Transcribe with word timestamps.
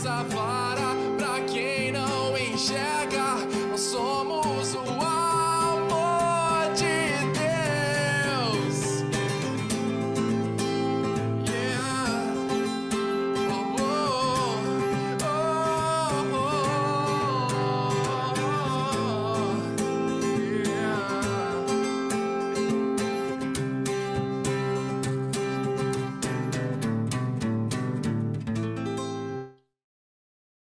essa 0.00 0.22
vara 0.22 0.96
pra 1.18 1.40
quem 1.44 1.92
não 1.92 2.34
enxerga. 2.38 2.99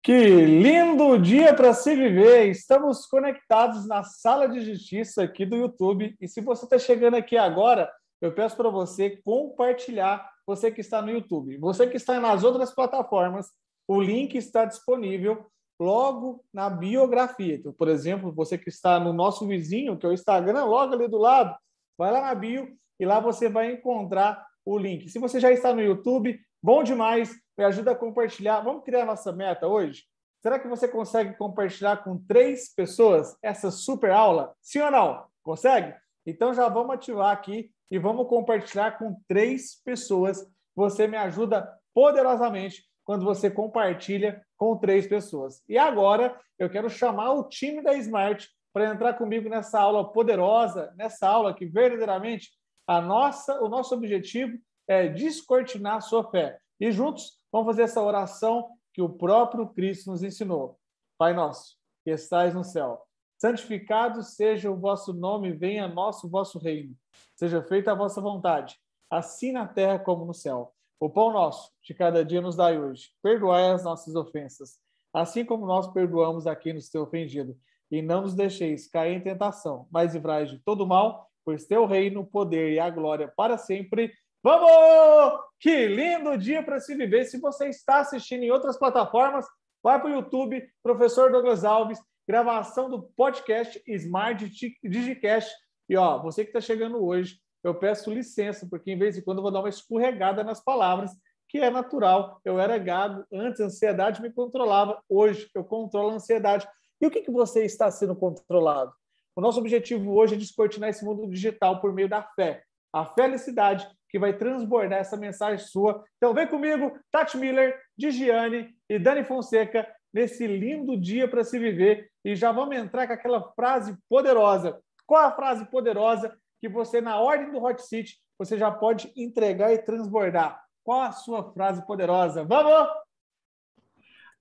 Que 0.09 0.43
lindo 0.43 1.19
dia 1.19 1.53
para 1.53 1.71
se 1.71 1.95
viver! 1.95 2.49
Estamos 2.49 3.05
conectados 3.05 3.87
na 3.87 4.01
sala 4.01 4.49
de 4.49 4.59
justiça 4.59 5.21
aqui 5.21 5.45
do 5.45 5.55
YouTube. 5.55 6.17
E 6.19 6.27
se 6.27 6.41
você 6.41 6.65
está 6.65 6.79
chegando 6.79 7.13
aqui 7.13 7.37
agora, 7.37 7.87
eu 8.19 8.33
peço 8.33 8.57
para 8.57 8.71
você 8.71 9.21
compartilhar. 9.23 10.27
Você 10.47 10.71
que 10.71 10.81
está 10.81 10.99
no 10.99 11.11
YouTube, 11.11 11.59
você 11.59 11.85
que 11.85 11.95
está 11.95 12.19
nas 12.19 12.43
outras 12.43 12.73
plataformas, 12.73 13.51
o 13.87 14.01
link 14.01 14.33
está 14.33 14.65
disponível 14.65 15.45
logo 15.79 16.43
na 16.51 16.71
biografia. 16.71 17.57
Então, 17.57 17.71
por 17.71 17.87
exemplo, 17.87 18.33
você 18.33 18.57
que 18.57 18.69
está 18.69 18.99
no 18.99 19.13
nosso 19.13 19.45
vizinho, 19.45 19.95
que 19.95 20.07
é 20.07 20.09
o 20.09 20.13
Instagram, 20.13 20.63
logo 20.63 20.91
ali 20.91 21.07
do 21.07 21.19
lado, 21.19 21.55
vai 21.95 22.11
lá 22.11 22.21
na 22.21 22.33
bio 22.33 22.67
e 22.99 23.05
lá 23.05 23.19
você 23.19 23.47
vai 23.47 23.73
encontrar 23.73 24.43
o 24.65 24.75
link. 24.75 25.07
Se 25.07 25.19
você 25.19 25.39
já 25.39 25.51
está 25.51 25.71
no 25.71 25.83
YouTube, 25.83 26.39
bom 26.63 26.81
demais 26.81 27.29
me 27.59 27.65
ajuda 27.65 27.91
a 27.91 27.95
compartilhar. 27.95 28.61
Vamos 28.61 28.85
criar 28.85 29.05
nossa 29.05 29.33
meta 29.33 29.67
hoje? 29.67 30.05
Será 30.41 30.57
que 30.57 30.67
você 30.67 30.87
consegue 30.87 31.35
compartilhar 31.35 31.97
com 31.97 32.17
três 32.17 32.73
pessoas 32.73 33.37
essa 33.41 33.69
super 33.69 34.11
aula? 34.11 34.53
Sim 34.61 34.79
ou 34.81 34.91
não? 34.91 35.25
Consegue? 35.43 35.93
Então 36.25 36.53
já 36.53 36.69
vamos 36.69 36.95
ativar 36.95 37.31
aqui 37.31 37.71
e 37.91 37.99
vamos 37.99 38.27
compartilhar 38.27 38.97
com 38.97 39.19
três 39.27 39.81
pessoas. 39.83 40.45
Você 40.75 41.07
me 41.07 41.17
ajuda 41.17 41.69
poderosamente 41.93 42.83
quando 43.03 43.25
você 43.25 43.49
compartilha 43.49 44.41
com 44.55 44.77
três 44.77 45.07
pessoas. 45.07 45.61
E 45.67 45.77
agora 45.77 46.39
eu 46.57 46.69
quero 46.69 46.89
chamar 46.89 47.33
o 47.33 47.49
time 47.49 47.81
da 47.81 47.93
Smart 47.95 48.47
para 48.71 48.91
entrar 48.91 49.15
comigo 49.15 49.49
nessa 49.49 49.79
aula 49.79 50.11
poderosa, 50.11 50.93
nessa 50.95 51.27
aula 51.27 51.53
que 51.53 51.65
verdadeiramente 51.65 52.51
a 52.87 53.01
nossa, 53.01 53.61
o 53.61 53.67
nosso 53.67 53.93
objetivo 53.95 54.57
é 54.87 55.07
descortinar 55.07 55.97
a 55.97 56.01
sua 56.01 56.29
fé. 56.29 56.59
E 56.79 56.91
juntos 56.91 57.39
Vamos 57.51 57.67
fazer 57.67 57.83
essa 57.83 58.01
oração 58.01 58.69
que 58.93 59.01
o 59.01 59.09
próprio 59.09 59.67
Cristo 59.67 60.11
nos 60.11 60.23
ensinou. 60.23 60.79
Pai 61.17 61.33
nosso, 61.33 61.77
que 62.03 62.11
estais 62.11 62.53
no 62.53 62.63
céu, 62.63 63.05
santificado 63.37 64.23
seja 64.23 64.69
o 64.69 64.77
vosso 64.77 65.13
nome, 65.13 65.51
venha 65.51 65.87
nosso 65.87 66.29
vosso 66.29 66.59
reino. 66.59 66.95
Seja 67.35 67.63
feita 67.63 67.91
a 67.91 67.95
vossa 67.95 68.19
vontade, 68.19 68.77
assim 69.09 69.51
na 69.51 69.67
terra 69.67 69.97
como 69.97 70.25
no 70.25 70.33
céu. 70.33 70.73
O 70.99 71.09
pão 71.09 71.31
nosso 71.31 71.71
de 71.81 71.93
cada 71.93 72.25
dia 72.25 72.41
nos 72.41 72.57
dai 72.57 72.77
hoje. 72.77 73.11
Perdoai 73.23 73.71
as 73.71 73.85
nossas 73.85 74.15
ofensas, 74.15 74.77
assim 75.13 75.45
como 75.45 75.65
nós 75.65 75.87
perdoamos 75.87 76.45
a 76.45 76.55
quem 76.55 76.73
nos 76.73 76.89
tem 76.89 76.99
ofendido. 76.99 77.57
E 77.89 78.01
não 78.01 78.21
nos 78.21 78.35
deixeis 78.35 78.87
cair 78.87 79.15
em 79.15 79.21
tentação, 79.21 79.87
mas 79.89 80.13
livrai 80.13 80.45
de 80.45 80.59
todo 80.59 80.85
mal, 80.85 81.29
pois 81.45 81.65
teu 81.65 81.85
reino, 81.85 82.19
o 82.21 82.25
poder 82.25 82.73
e 82.73 82.79
a 82.79 82.89
glória 82.89 83.27
para 83.35 83.57
sempre. 83.57 84.13
Vamos! 84.41 85.41
Que 85.59 85.87
lindo 85.87 86.37
dia 86.37 86.63
para 86.63 86.79
se 86.79 86.95
viver. 86.95 87.25
Se 87.25 87.37
você 87.37 87.67
está 87.67 87.99
assistindo 87.99 88.43
em 88.43 88.51
outras 88.51 88.77
plataformas, 88.77 89.45
vai 89.83 89.99
para 89.99 90.09
o 90.09 90.13
YouTube, 90.13 90.65
professor 90.81 91.29
Douglas 91.29 91.65
Alves, 91.65 91.99
gravação 92.25 92.89
do 92.89 93.03
podcast 93.17 93.81
Smart 93.85 94.49
Digicast. 94.81 95.53
E 95.89 95.97
ó, 95.97 96.21
você 96.21 96.45
que 96.45 96.51
está 96.51 96.61
chegando 96.61 97.03
hoje, 97.03 97.37
eu 97.61 97.75
peço 97.75 98.13
licença, 98.13 98.65
porque 98.69 98.91
em 98.91 98.97
vez 98.97 99.15
de 99.15 99.21
quando 99.21 99.39
eu 99.39 99.43
vou 99.43 99.51
dar 99.51 99.59
uma 99.59 99.67
escorregada 99.67 100.41
nas 100.41 100.63
palavras, 100.63 101.11
que 101.49 101.57
é 101.57 101.69
natural. 101.69 102.39
Eu 102.45 102.61
era 102.61 102.77
gago, 102.77 103.25
antes 103.33 103.59
a 103.59 103.65
ansiedade 103.65 104.21
me 104.21 104.31
controlava, 104.31 105.03
hoje 105.09 105.49
eu 105.53 105.65
controlo 105.65 106.11
a 106.11 106.13
ansiedade. 106.13 106.65
E 107.01 107.05
o 107.05 107.11
que, 107.11 107.23
que 107.23 107.31
você 107.31 107.65
está 107.65 107.91
sendo 107.91 108.15
controlado? 108.15 108.93
O 109.35 109.41
nosso 109.41 109.59
objetivo 109.59 110.13
hoje 110.13 110.35
é 110.35 110.37
descortinar 110.37 110.89
esse 110.89 111.03
mundo 111.03 111.27
digital 111.27 111.81
por 111.81 111.91
meio 111.91 112.07
da 112.07 112.21
fé. 112.21 112.63
A 112.93 113.05
felicidade 113.05 113.85
que 114.09 114.19
vai 114.19 114.33
transbordar 114.33 114.99
essa 114.99 115.15
mensagem 115.15 115.65
sua. 115.65 116.03
Então 116.17 116.33
vem 116.33 116.47
comigo, 116.47 116.97
Tati 117.11 117.37
Miller, 117.37 117.79
Digiane 117.97 118.75
e 118.89 118.97
Dani 118.97 119.23
Fonseca, 119.23 119.87
nesse 120.13 120.47
lindo 120.47 120.99
dia 120.99 121.27
para 121.27 121.43
se 121.43 121.59
viver. 121.59 122.09
E 122.25 122.35
já 122.35 122.51
vamos 122.51 122.75
entrar 122.75 123.07
com 123.07 123.13
aquela 123.13 123.51
frase 123.53 123.95
poderosa. 124.09 124.79
Qual 125.05 125.23
a 125.23 125.31
frase 125.31 125.65
poderosa 125.65 126.35
que 126.59 126.67
você, 126.67 126.99
na 127.01 127.19
ordem 127.19 127.51
do 127.51 127.63
Hot 127.63 127.81
City, 127.81 128.17
você 128.37 128.57
já 128.57 128.71
pode 128.71 129.11
entregar 129.15 129.71
e 129.73 129.79
transbordar? 129.79 130.61
Qual 130.83 131.01
a 131.01 131.11
sua 131.11 131.51
frase 131.53 131.85
poderosa? 131.85 132.43
Vamos! 132.43 132.89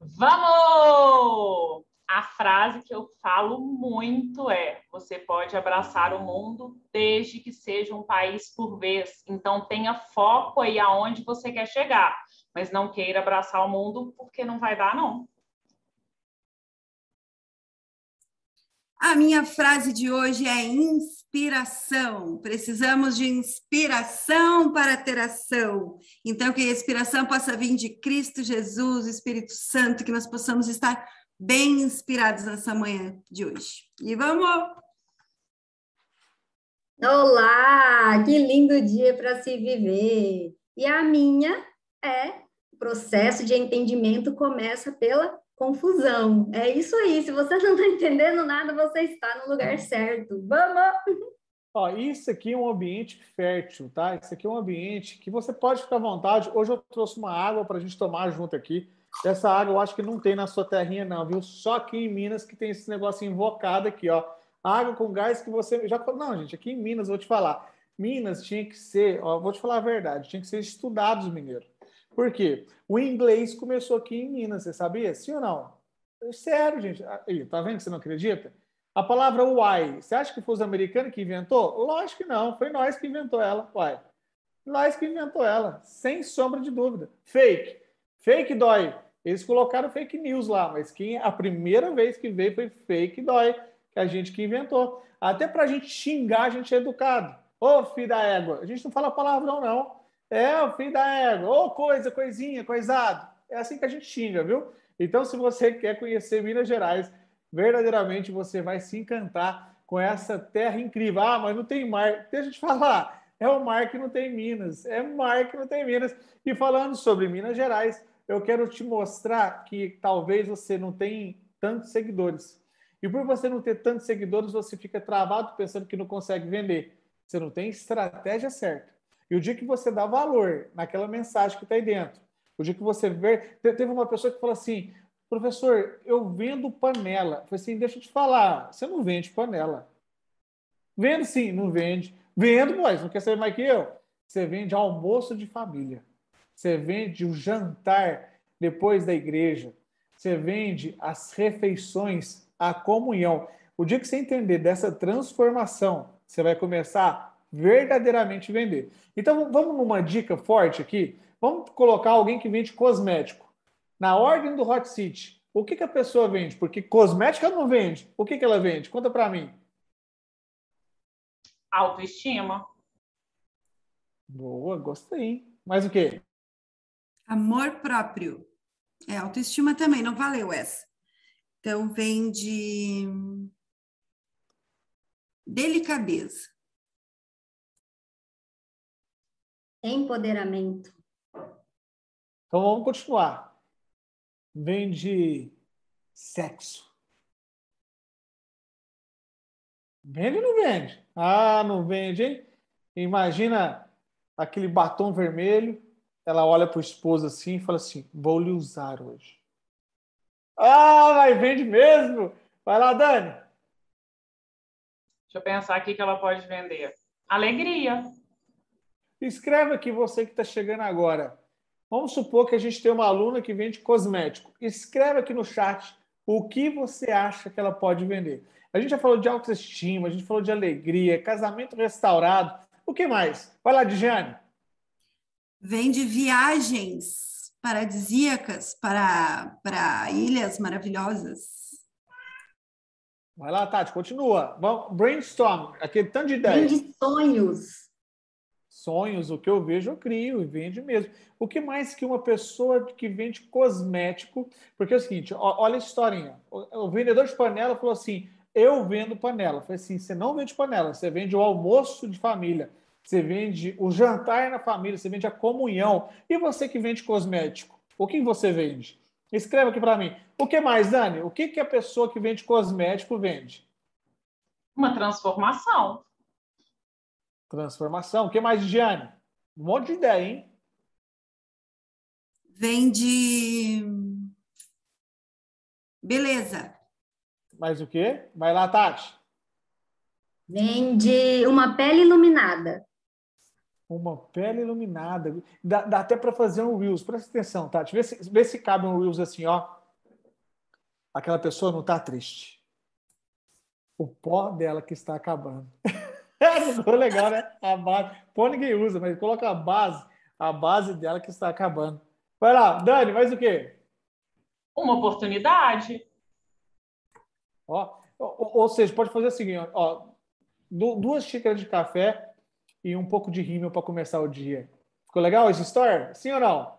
Vamos! 0.01 1.88
A 2.09 2.23
frase 2.23 2.83
que 2.83 2.95
eu 2.95 3.07
falo 3.21 3.61
muito 3.61 4.51
é: 4.51 4.81
você 4.91 5.19
pode 5.19 5.55
abraçar 5.55 6.15
o 6.15 6.25
mundo 6.25 6.81
desde 6.91 7.39
que 7.39 7.53
seja 7.53 7.95
um 7.95 8.03
país 8.03 8.53
por 8.55 8.79
vez. 8.79 9.23
Então 9.29 9.67
tenha 9.67 9.95
foco 9.95 10.63
aí 10.63 10.79
aonde 10.79 11.23
você 11.23 11.53
quer 11.53 11.67
chegar, 11.67 12.19
mas 12.55 12.73
não 12.73 12.91
queira 12.91 13.21
abraçar 13.21 13.65
o 13.65 13.69
mundo 13.69 14.15
porque 14.17 14.43
não 14.45 14.59
vai 14.59 14.75
dar 14.75 14.97
não. 14.97 15.29
A 19.01 19.15
minha 19.15 19.45
frase 19.45 19.93
de 19.93 20.11
hoje 20.11 20.49
é 20.49 20.65
inspiração. 20.65 22.39
Precisamos 22.39 23.17
de 23.17 23.29
inspiração 23.29 24.73
para 24.73 24.97
ter 24.97 25.19
ação. 25.19 25.99
Então, 26.25 26.53
que 26.53 26.63
a 26.63 26.73
inspiração 26.73 27.25
possa 27.25 27.57
vir 27.57 27.77
de 27.77 27.91
Cristo 28.01 28.43
Jesus, 28.43 29.07
Espírito 29.07 29.53
Santo, 29.53 30.05
que 30.05 30.11
nós 30.11 30.27
possamos 30.27 30.67
estar 30.67 31.07
bem 31.39 31.83
inspirados 31.83 32.45
nessa 32.45 32.75
manhã 32.75 33.17
de 33.31 33.45
hoje. 33.45 33.85
E 34.03 34.15
vamos! 34.17 34.77
Olá, 37.01 38.25
que 38.25 38.37
lindo 38.37 38.81
dia 38.81 39.17
para 39.17 39.41
se 39.41 39.57
viver. 39.57 40.53
E 40.77 40.85
a 40.85 41.03
minha 41.03 41.65
é 42.05 42.31
o 42.73 42.77
processo 42.77 43.45
de 43.45 43.55
entendimento 43.55 44.35
começa 44.35 44.91
pela 44.91 45.39
confusão. 45.55 46.51
É 46.53 46.69
isso 46.71 46.97
aí. 46.97 47.23
Se 47.23 47.31
você 47.31 47.57
não 47.59 47.75
está 47.75 47.87
entendendo 47.87 48.45
nada, 48.45 48.75
você 48.75 49.03
está 49.03 49.43
no 49.45 49.53
lugar 49.53 49.79
certo. 49.79 50.45
Vamos! 50.47 51.38
Ó, 51.75 51.89
isso 51.91 52.31
aqui 52.31 52.53
é 52.53 52.57
um 52.57 52.69
ambiente 52.69 53.23
fértil, 53.37 53.91
tá? 53.95 54.17
Isso 54.17 54.33
aqui 54.33 54.47
é 54.47 54.51
um 54.51 54.57
ambiente 54.57 55.19
que 55.19 55.31
você 55.31 55.53
pode 55.53 55.83
ficar 55.83 55.97
à 55.97 56.01
vontade. 56.01 56.51
Hoje 56.55 56.73
eu 56.73 56.79
trouxe 56.91 57.19
uma 57.19 57.33
água 57.33 57.65
para 57.65 57.77
a 57.77 57.81
gente 57.81 57.97
tomar 57.97 58.31
junto 58.31 58.57
aqui. 58.57 58.91
Essa 59.25 59.51
água 59.51 59.75
eu 59.75 59.81
acho 59.81 59.95
que 59.95 60.03
não 60.03 60.19
tem 60.19 60.35
na 60.35 60.47
sua 60.47 60.65
terrinha, 60.65 61.05
não, 61.05 61.27
viu? 61.27 61.43
Só 61.43 61.77
aqui 61.77 61.97
em 61.97 62.09
Minas 62.09 62.45
que 62.45 62.57
tem 62.57 62.71
esse 62.71 62.89
negócio 62.89 63.27
invocado 63.27 63.89
aqui, 63.89 64.09
ó. 64.09 64.25
Água 64.63 64.95
com 64.95 65.13
gás 65.13 65.41
que 65.41 65.51
você. 65.51 65.87
já 65.87 65.99
Não, 65.99 66.39
gente, 66.41 66.55
aqui 66.55 66.73
em 66.73 66.77
Minas, 66.77 67.09
vou 67.09 67.19
te 67.19 67.27
falar. 67.27 67.73
Minas 67.97 68.43
tinha 68.45 68.65
que 68.65 68.77
ser, 68.77 69.23
ó, 69.23 69.39
vou 69.39 69.53
te 69.53 69.61
falar 69.61 69.79
a 69.79 69.81
verdade, 69.81 70.29
tinha 70.29 70.41
que 70.41 70.47
ser 70.47 70.61
estudados 70.61 71.29
mineiro. 71.29 71.67
Por 72.15 72.33
quê? 72.33 72.67
O 72.87 72.99
inglês 72.99 73.55
começou 73.55 73.97
aqui 73.97 74.17
em 74.17 74.31
Minas, 74.31 74.63
você 74.63 74.73
sabia? 74.73 75.15
Sim 75.15 75.35
ou 75.35 75.41
não? 75.41 75.73
Sério, 76.33 76.81
gente. 76.81 77.05
Aí, 77.27 77.45
tá 77.47 77.61
vendo 77.61 77.77
que 77.77 77.83
você 77.83 77.91
não 77.91 77.99
acredita? 77.99 78.53
A 78.95 79.03
palavra 79.03 79.45
why, 79.45 80.03
você 80.03 80.15
acha 80.15 80.35
que 80.35 80.43
foi 80.43 80.55
os 80.55 80.61
americanos 80.61 81.13
que 81.13 81.23
inventou? 81.23 81.77
Lógico 81.85 82.23
que 82.23 82.29
não, 82.29 82.57
foi 82.57 82.71
nós 82.71 82.97
que 82.97 83.07
inventou 83.07 83.41
ela. 83.41 83.71
Why? 83.75 83.99
Nós 84.67 84.97
que 84.97 85.07
inventou 85.07 85.45
ela, 85.45 85.81
sem 85.85 86.23
sombra 86.23 86.61
de 86.61 86.71
dúvida. 86.71 87.09
Fake. 87.25 87.77
Fake 88.19 88.55
dói. 88.55 88.95
Eles 89.25 89.45
colocaram 89.45 89.91
fake 89.91 90.19
news 90.19 90.49
lá, 90.49 90.69
mas 90.69 90.91
quem 90.91 91.19
a 91.19 91.31
primeira 91.31 91.91
vez 91.91 92.17
que 92.17 92.29
veio 92.29 92.55
foi 92.55 92.69
fake 92.69 93.23
dói, 93.23 93.55
que 93.93 94.01
a 94.01 94.07
gente 94.07 94.33
que 94.33 94.43
inventou. 94.43 95.03
Até 95.21 95.47
para 95.47 95.65
a 95.65 95.67
gente 95.67 95.87
xingar, 95.87 96.45
a 96.45 96.51
gente 96.51 96.75
é 96.75 96.79
educado. 96.79 97.35
Ô, 97.61 97.85
filho 97.85 98.09
da 98.09 98.23
égua. 98.23 98.61
A 98.63 98.67
gente 98.67 98.85
não 98.85 98.93
fala 98.93 99.11
palavrão, 99.11 99.61
não. 99.61 99.97
É, 100.31 100.63
o 100.63 100.73
filho 100.73 100.93
da 100.93 101.07
égua. 101.09 101.49
Ô, 101.49 101.71
coisa, 101.71 102.11
coisinha, 102.11 102.65
coisado. 102.65 103.29
É 103.51 103.57
assim 103.57 103.79
que 103.79 103.85
a 103.85 103.89
gente 103.89 104.05
xinga, 104.05 104.45
viu? 104.45 104.73
Então, 104.99 105.25
se 105.25 105.37
você 105.37 105.73
quer 105.73 105.99
conhecer 105.99 106.43
Minas 106.43 106.69
Gerais, 106.69 107.11
verdadeiramente 107.53 108.31
você 108.31 108.63
vai 108.63 108.81
se 108.81 108.99
encantar 108.99 109.77
com 109.87 109.99
essa 109.99 110.39
terra 110.39 110.79
incrível. 110.79 111.23
Ah, 111.23 111.39
mas 111.39 111.57
não 111.57 111.65
tem 111.65 111.89
mar. 111.89 112.29
Deixa 112.31 112.49
eu 112.49 112.53
te 112.53 112.61
falar. 112.61 113.27
É 113.41 113.49
o 113.49 113.65
mar 113.65 113.91
que 113.91 113.99
não 113.99 114.09
tem 114.09 114.33
Minas. 114.33 114.85
É 114.85 115.01
o 115.01 115.17
mar 115.17 115.51
que 115.51 115.57
não 115.57 115.67
tem 115.67 115.85
Minas. 115.85 116.15
E 116.45 116.55
falando 116.55 116.97
sobre 116.97 117.29
Minas 117.29 117.57
Gerais, 117.57 118.05
eu 118.27 118.41
quero 118.41 118.69
te 118.69 118.85
mostrar 118.85 119.65
que 119.65 119.99
talvez 120.03 120.47
você 120.47 120.77
não 120.77 120.93
tenha 120.93 121.35
tantos 121.61 121.91
seguidores. 121.91 122.61
E 123.03 123.09
por 123.09 123.25
você 123.25 123.49
não 123.49 123.63
ter 123.63 123.77
tantos 123.77 124.07
seguidores, 124.07 124.53
você 124.53 124.77
fica 124.77 125.01
travado 125.01 125.57
pensando 125.57 125.87
que 125.87 125.97
não 125.97 126.07
consegue 126.07 126.49
vender. 126.49 126.99
Você 127.27 127.39
não 127.39 127.51
tem 127.51 127.69
estratégia 127.69 128.51
certa. 128.51 128.93
E 129.31 129.37
o 129.37 129.41
dia 129.41 129.55
que 129.55 129.65
você 129.65 129.91
dá 129.91 130.07
valor 130.07 130.69
naquela 130.75 131.07
mensagem 131.07 131.59
que 131.59 131.65
está 131.65 131.77
aí 131.77 131.83
dentro, 131.83 132.21
o 132.57 132.63
dia 132.63 132.75
que 132.75 132.83
você 132.83 133.09
vê. 133.09 133.39
Teve 133.63 133.85
uma 133.85 134.07
pessoa 134.07 134.33
que 134.33 134.41
falou 134.41 134.53
assim: 134.53 134.93
professor, 135.29 136.01
eu 136.05 136.29
vendo 136.29 136.71
panela. 136.71 137.37
Eu 137.37 137.47
falei 137.47 137.63
assim: 137.63 137.79
deixa 137.79 137.99
eu 137.99 138.03
te 138.03 138.09
falar, 138.09 138.73
você 138.73 138.87
não 138.87 139.03
vende 139.03 139.31
panela. 139.31 139.89
Vende 140.97 141.27
sim, 141.27 141.53
não 141.53 141.71
vende. 141.71 142.15
Vendo, 142.37 142.81
mas 142.81 143.01
não 143.01 143.09
quer 143.09 143.21
saber 143.21 143.37
mais 143.37 143.55
que 143.55 143.63
eu. 143.63 143.89
Você 144.27 144.47
vende 144.47 144.75
almoço 144.75 145.37
de 145.37 145.47
família. 145.47 146.05
Você 146.55 146.77
vende 146.77 147.25
o 147.25 147.35
jantar 147.35 148.35
depois 148.61 149.07
da 149.07 149.15
igreja. 149.15 149.73
Você 150.17 150.37
vende 150.37 150.97
as 150.99 151.33
refeições, 151.33 152.49
a 152.59 152.75
comunhão. 152.75 153.49
O 153.77 153.85
dia 153.85 154.01
que 154.01 154.09
você 154.09 154.17
entender 154.17 154.59
dessa 154.59 154.91
transformação 154.91 156.11
você 156.29 156.43
vai 156.43 156.55
começar 156.55 157.37
verdadeiramente 157.51 158.53
vender. 158.53 158.93
Então 159.17 159.51
vamos 159.51 159.75
numa 159.75 160.03
dica 160.03 160.37
forte 160.37 160.83
aqui. 160.83 161.19
Vamos 161.41 161.71
colocar 161.71 162.11
alguém 162.11 162.39
que 162.39 162.49
vende 162.49 162.75
cosmético. 162.75 163.48
Na 163.99 164.17
ordem 164.17 164.55
do 164.55 164.63
Hot 164.69 164.89
City, 164.89 165.43
o 165.53 165.65
que, 165.65 165.75
que 165.75 165.83
a 165.83 165.89
pessoa 165.89 166.29
vende? 166.29 166.57
Porque 166.57 166.81
cosmética 166.81 167.51
não 167.51 167.67
vende. 167.67 168.13
O 168.17 168.25
que, 168.25 168.39
que 168.39 168.45
ela 168.45 168.61
vende? 168.61 168.91
Conta 168.91 169.11
para 169.11 169.29
mim. 169.29 169.53
Autoestima. 171.71 172.67
Boa, 174.29 174.77
gostei. 174.77 175.47
Mais 175.65 175.85
o 175.85 175.91
quê? 175.91 176.23
Amor 177.27 177.81
próprio. 177.81 178.49
É, 179.09 179.17
autoestima 179.17 179.75
também, 179.75 180.03
não 180.03 180.15
valeu 180.15 180.53
essa. 180.53 180.87
Então, 181.61 181.93
vende 181.93 183.07
delicadeza. 185.47 186.49
Empoderamento. 189.83 190.93
Então 192.47 192.63
vamos 192.63 192.85
continuar. 192.85 193.48
Vem 194.61 194.91
de 194.91 195.53
sexo. 196.13 196.93
Vende 200.03 200.39
ou 200.39 200.43
não 200.43 200.57
vende? 200.57 201.01
Ah, 201.15 201.63
não 201.63 201.87
vende, 201.87 202.25
hein? 202.25 202.47
Imagina 202.97 203.89
aquele 204.37 204.67
batom 204.67 205.13
vermelho. 205.13 205.81
Ela 206.27 206.45
olha 206.45 206.67
para 206.67 206.79
o 206.79 206.81
esposo 206.81 207.25
assim 207.25 207.55
e 207.57 207.61
fala 207.61 207.77
assim: 207.77 208.11
Vou 208.13 208.41
lhe 208.41 208.51
usar 208.51 209.01
hoje. 209.01 209.41
Ah, 210.57 211.13
mas 211.15 211.41
vende 211.41 211.63
mesmo. 211.63 212.35
Vai 212.65 212.81
lá, 212.81 212.95
Dani. 212.95 213.31
Deixa 215.27 215.37
eu 215.37 215.43
pensar 215.43 215.77
aqui 215.77 215.95
que 215.95 216.03
ela 216.03 216.19
pode 216.19 216.45
vender. 216.49 216.97
Alegria. 217.29 218.03
Escreve 219.21 219.73
aqui 219.73 219.93
você 219.93 220.25
que 220.25 220.33
está 220.33 220.43
chegando 220.43 220.81
agora. 220.81 221.38
Vamos 221.91 222.13
supor 222.13 222.47
que 222.47 222.55
a 222.55 222.59
gente 222.59 222.83
tem 222.83 222.93
uma 222.93 223.07
aluna 223.07 223.41
que 223.41 223.55
vende 223.55 223.79
cosmético. 223.79 224.53
Escreve 224.61 225.21
aqui 225.21 225.33
no 225.33 225.45
chat 225.45 225.97
o 226.27 226.47
que 226.47 226.69
você 226.69 227.11
acha 227.11 227.49
que 227.49 227.59
ela 227.59 227.73
pode 227.73 228.05
vender. 228.05 228.47
A 228.73 228.79
gente 228.79 228.91
já 228.91 228.99
falou 228.99 229.19
de 229.19 229.29
autoestima, 229.29 230.09
a 230.09 230.11
gente 230.11 230.25
falou 230.25 230.43
de 230.43 230.53
alegria, 230.53 231.23
casamento 231.23 231.75
restaurado. 231.75 232.59
O 232.85 232.93
que 232.93 233.07
mais? 233.07 233.51
Vai 233.65 233.73
lá, 233.73 233.85
Diane. 233.85 234.37
Vende 235.61 236.05
viagens 236.05 237.51
paradisíacas 237.63 238.75
para, 238.75 239.59
para 239.63 240.11
ilhas 240.11 240.59
maravilhosas. 240.59 241.59
Vai 243.37 243.51
lá, 243.51 243.67
Tati, 243.67 243.93
continua. 243.93 244.57
Vamos, 244.61 244.95
brainstorm, 244.97 245.73
aquele 245.81 246.09
tanto 246.09 246.29
de 246.29 246.35
ideias. 246.35 246.71
Vende 246.71 246.93
sonhos. 247.03 247.88
Sonhos, 248.69 249.31
o 249.31 249.39
que 249.39 249.49
eu 249.49 249.65
vejo, 249.65 249.91
eu 249.91 249.97
crio 249.97 250.43
e 250.43 250.45
vende 250.45 250.83
mesmo. 250.83 251.11
O 251.39 251.49
que 251.49 251.61
mais 251.61 251.95
que 251.95 252.05
uma 252.05 252.19
pessoa 252.19 252.85
que 252.85 253.09
vende 253.09 253.41
cosmético? 253.43 254.49
Porque 254.77 254.93
é 254.93 254.97
o 254.97 255.01
seguinte, 255.01 255.35
olha 255.35 255.77
a 255.77 255.79
historinha. 255.79 256.39
O, 256.51 256.91
vendedor 256.91 257.25
de 257.25 257.35
panela 257.35 257.77
falou 257.77 257.93
assim: 257.93 258.29
eu 258.55 258.87
vendo 258.87 259.17
panela. 259.17 259.65
Eu 259.67 259.75
assim: 259.75 259.99
você 259.99 260.15
não 260.15 260.35
vende 260.35 260.55
panela, 260.55 260.93
você 260.93 261.11
vende 261.11 261.35
o 261.35 261.41
almoço 261.41 262.09
de 262.09 262.19
família, 262.19 262.71
você 263.03 263.23
vende 263.23 263.75
o 263.79 263.91
jantar 263.91 264.51
na 264.51 264.59
família, 264.59 264.99
você 264.99 265.09
vende 265.09 265.27
a 265.27 265.31
comunhão. 265.31 266.09
E 266.29 266.37
você 266.37 266.69
que 266.69 266.79
vende 266.79 267.03
cosmético, 267.03 267.81
o 267.97 268.07
que 268.07 268.21
você 268.21 268.53
vende? 268.53 269.01
Escreva 269.33 269.71
aqui 269.71 269.81
para 269.81 269.97
mim. 269.97 270.15
O 270.39 270.47
que 270.47 270.61
mais, 270.61 270.91
Dani? 270.91 271.21
O 271.21 271.31
que, 271.31 271.49
que 271.49 271.61
a 271.61 271.65
pessoa 271.65 272.11
que 272.11 272.21
vende 272.21 272.45
cosmético 272.45 273.19
vende? 273.19 273.67
Uma 274.77 274.95
transformação. 274.95 276.03
Transformação. 277.49 278.27
O 278.27 278.31
que 278.31 278.41
mais, 278.41 278.63
Giane? 278.63 279.11
Um 279.57 279.65
monte 279.65 279.87
de 279.87 279.93
ideia, 279.95 280.23
hein? 280.23 280.53
Vende. 282.59 283.85
Beleza. 286.03 286.75
Mais 287.59 287.81
o 287.81 287.87
quê? 287.87 288.29
Vai 288.35 288.53
lá, 288.53 288.69
Tati. 288.69 289.15
Vende 290.49 291.47
uma 291.47 291.77
pele 291.77 292.03
iluminada. 292.03 292.87
Uma 293.89 294.17
pele 294.17 294.63
iluminada. 294.63 295.43
Dá, 295.63 295.83
dá 295.83 296.01
até 296.01 296.17
para 296.17 296.33
fazer 296.33 296.63
um 296.63 296.77
Reels. 296.77 297.03
Presta 297.03 297.29
atenção, 297.29 297.69
Tati. 297.69 297.95
Vê 297.95 298.03
se, 298.03 298.31
vê 298.31 298.45
se 298.45 298.59
cabe 298.59 298.87
um 298.87 298.99
Reels 298.99 299.19
assim, 299.19 299.47
ó. 299.47 299.69
Aquela 301.13 301.39
pessoa 301.39 301.73
não 301.73 301.81
está 301.81 301.99
triste. 301.99 302.63
O 303.97 304.07
pó 304.07 304.51
dela 304.51 304.81
que 304.81 304.95
está 304.95 305.15
acabando. 305.15 305.71
ficou 306.77 306.95
legal, 306.95 307.31
né? 307.31 307.51
A 307.61 307.77
base. 307.77 308.17
Pó 308.35 308.49
ninguém 308.49 308.75
usa, 308.75 309.01
mas 309.01 309.19
coloca 309.19 309.49
a 309.49 309.55
base. 309.55 310.05
A 310.39 310.53
base 310.53 310.95
dela 310.95 311.21
que 311.21 311.31
está 311.31 311.49
acabando. 311.49 312.01
Vai 312.41 312.53
lá, 312.53 312.79
Dani, 312.79 313.13
mais 313.13 313.33
o 313.33 313.37
quê? 313.37 313.77
Uma 314.77 314.95
oportunidade. 314.95 316.07
Ó, 317.67 317.99
ou, 318.19 318.61
ou 318.61 318.69
seja, 318.69 318.95
pode 318.95 319.11
fazer 319.11 319.27
o 319.27 319.31
seguinte, 319.31 319.69
ó, 319.75 320.07
duas 320.71 321.25
xícaras 321.25 321.59
de 321.59 321.67
café 321.67 322.31
e 322.85 322.95
um 322.95 323.05
pouco 323.05 323.31
de 323.31 323.43
rímel 323.43 323.71
para 323.71 323.83
começar 323.83 324.21
o 324.21 324.29
dia. 324.29 324.71
Ficou 325.07 325.23
legal 325.23 325.51
esse 325.51 325.63
story? 325.63 326.15
Sim 326.15 326.33
ou 326.33 326.41
não? 326.41 326.79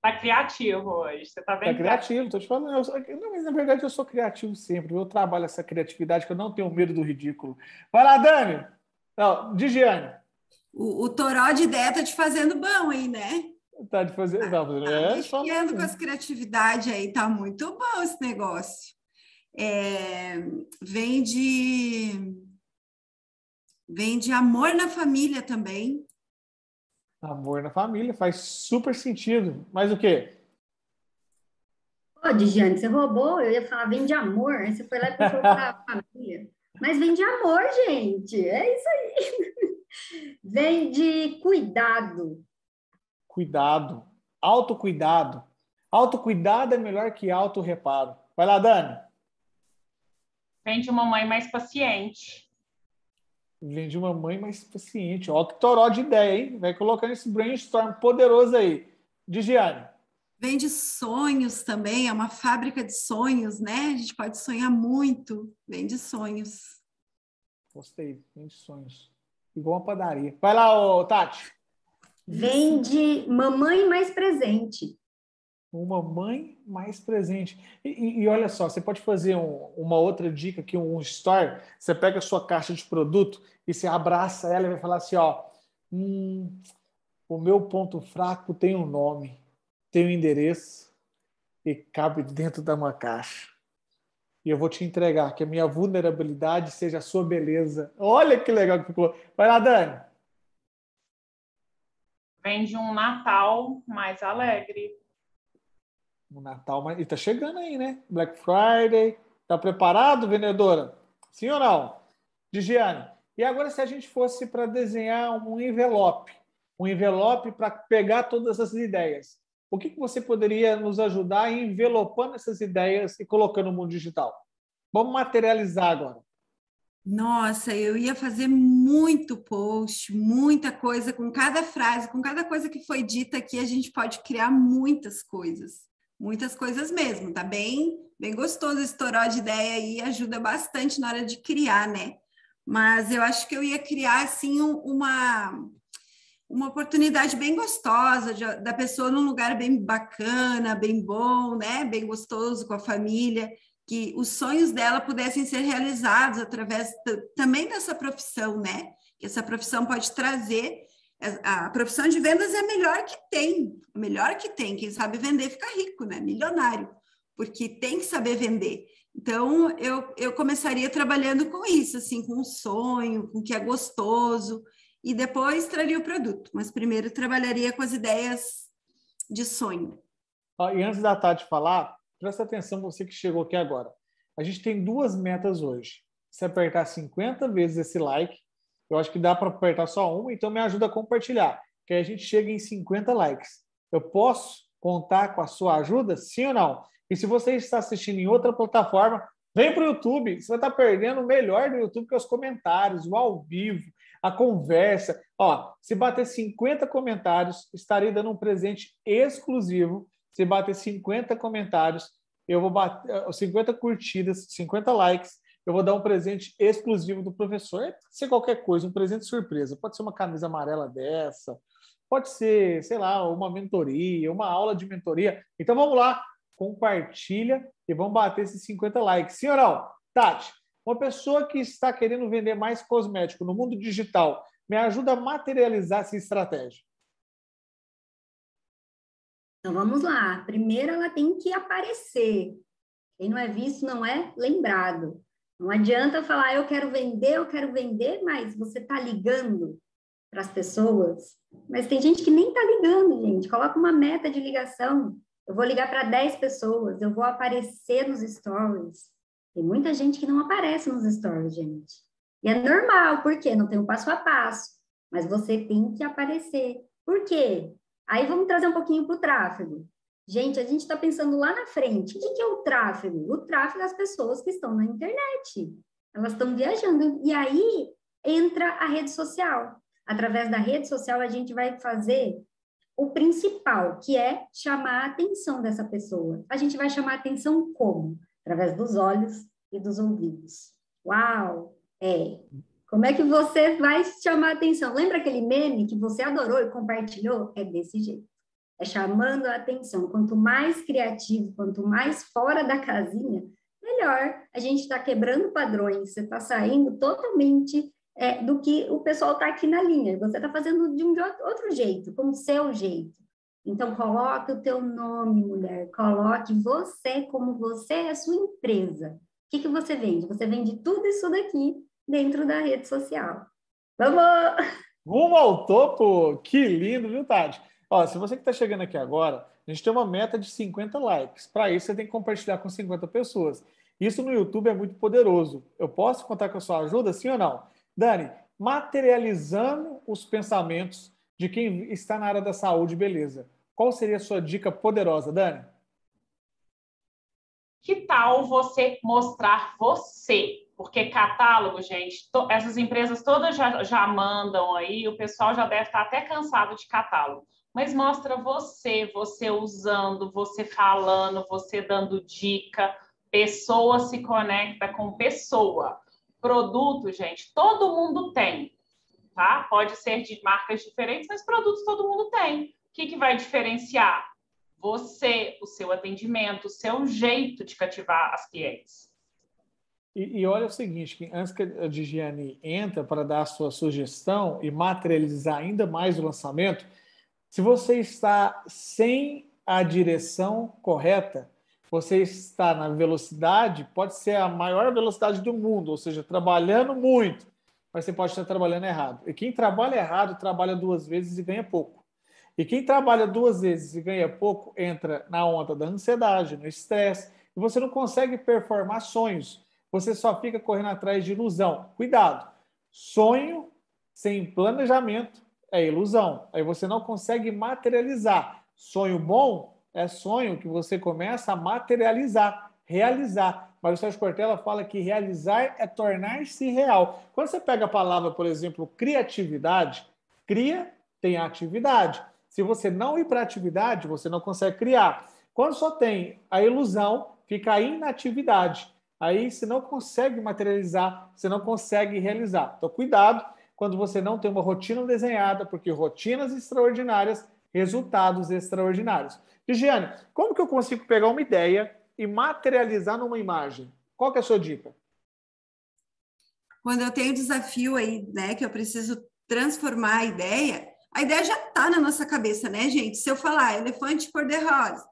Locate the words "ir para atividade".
433.18-434.08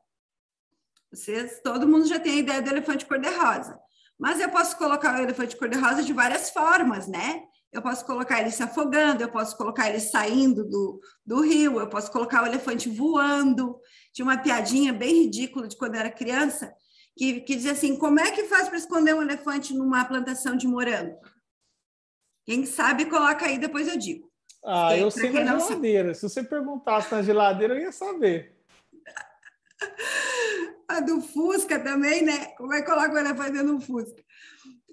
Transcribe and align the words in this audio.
vocês, 1.10 1.60
todo 1.62 1.88
mundo 1.88 2.06
já 2.06 2.18
tem 2.18 2.32
a 2.32 2.40
ideia 2.40 2.62
do 2.62 2.70
elefante 2.70 3.06
cor-de-rosa. 3.06 3.78
Mas 4.18 4.40
eu 4.40 4.48
posso 4.50 4.76
colocar 4.76 5.18
o 5.18 5.22
elefante 5.22 5.56
cor-de-rosa 5.56 6.02
de 6.02 6.12
várias 6.12 6.50
formas, 6.50 7.06
né? 7.06 7.42
Eu 7.72 7.82
posso 7.82 8.06
colocar 8.06 8.40
ele 8.40 8.50
se 8.50 8.62
afogando, 8.62 9.22
eu 9.22 9.28
posso 9.28 9.56
colocar 9.56 9.88
ele 9.88 10.00
saindo 10.00 10.64
do, 10.64 11.00
do 11.24 11.40
rio, 11.42 11.78
eu 11.78 11.88
posso 11.88 12.10
colocar 12.10 12.42
o 12.42 12.46
elefante 12.46 12.88
voando. 12.88 13.78
Tinha 14.12 14.24
uma 14.24 14.38
piadinha 14.38 14.92
bem 14.92 15.24
ridícula 15.24 15.68
de 15.68 15.76
quando 15.76 15.94
eu 15.94 16.00
era 16.00 16.10
criança, 16.10 16.72
que, 17.16 17.40
que 17.40 17.54
dizia 17.54 17.72
assim: 17.72 17.96
como 17.96 18.20
é 18.20 18.30
que 18.30 18.44
faz 18.44 18.68
para 18.68 18.78
esconder 18.78 19.14
um 19.14 19.22
elefante 19.22 19.74
numa 19.74 20.04
plantação 20.04 20.56
de 20.56 20.66
morango? 20.66 21.18
Quem 22.46 22.64
sabe, 22.64 23.06
coloca 23.06 23.44
aí, 23.44 23.58
depois 23.58 23.88
eu 23.88 23.98
digo. 23.98 24.30
Ah, 24.64 24.96
eu 24.96 25.10
sei 25.10 25.30
na 25.30 25.58
geladeira. 25.58 26.14
Sabe. 26.14 26.14
Se 26.14 26.22
você 26.22 26.42
perguntasse 26.42 27.12
na 27.12 27.22
geladeira, 27.22 27.74
eu 27.74 27.82
ia 27.82 27.92
saber. 27.92 28.56
A 30.88 31.00
do 31.00 31.20
Fusca 31.20 31.78
também, 31.80 32.22
né? 32.22 32.46
Como 32.56 32.72
é 32.72 32.80
que 32.80 32.86
coloca 32.86 33.12
o 33.12 33.18
elefante 33.18 33.52
dentro 33.52 33.76
do 33.76 33.80
Fusca? 33.80 34.24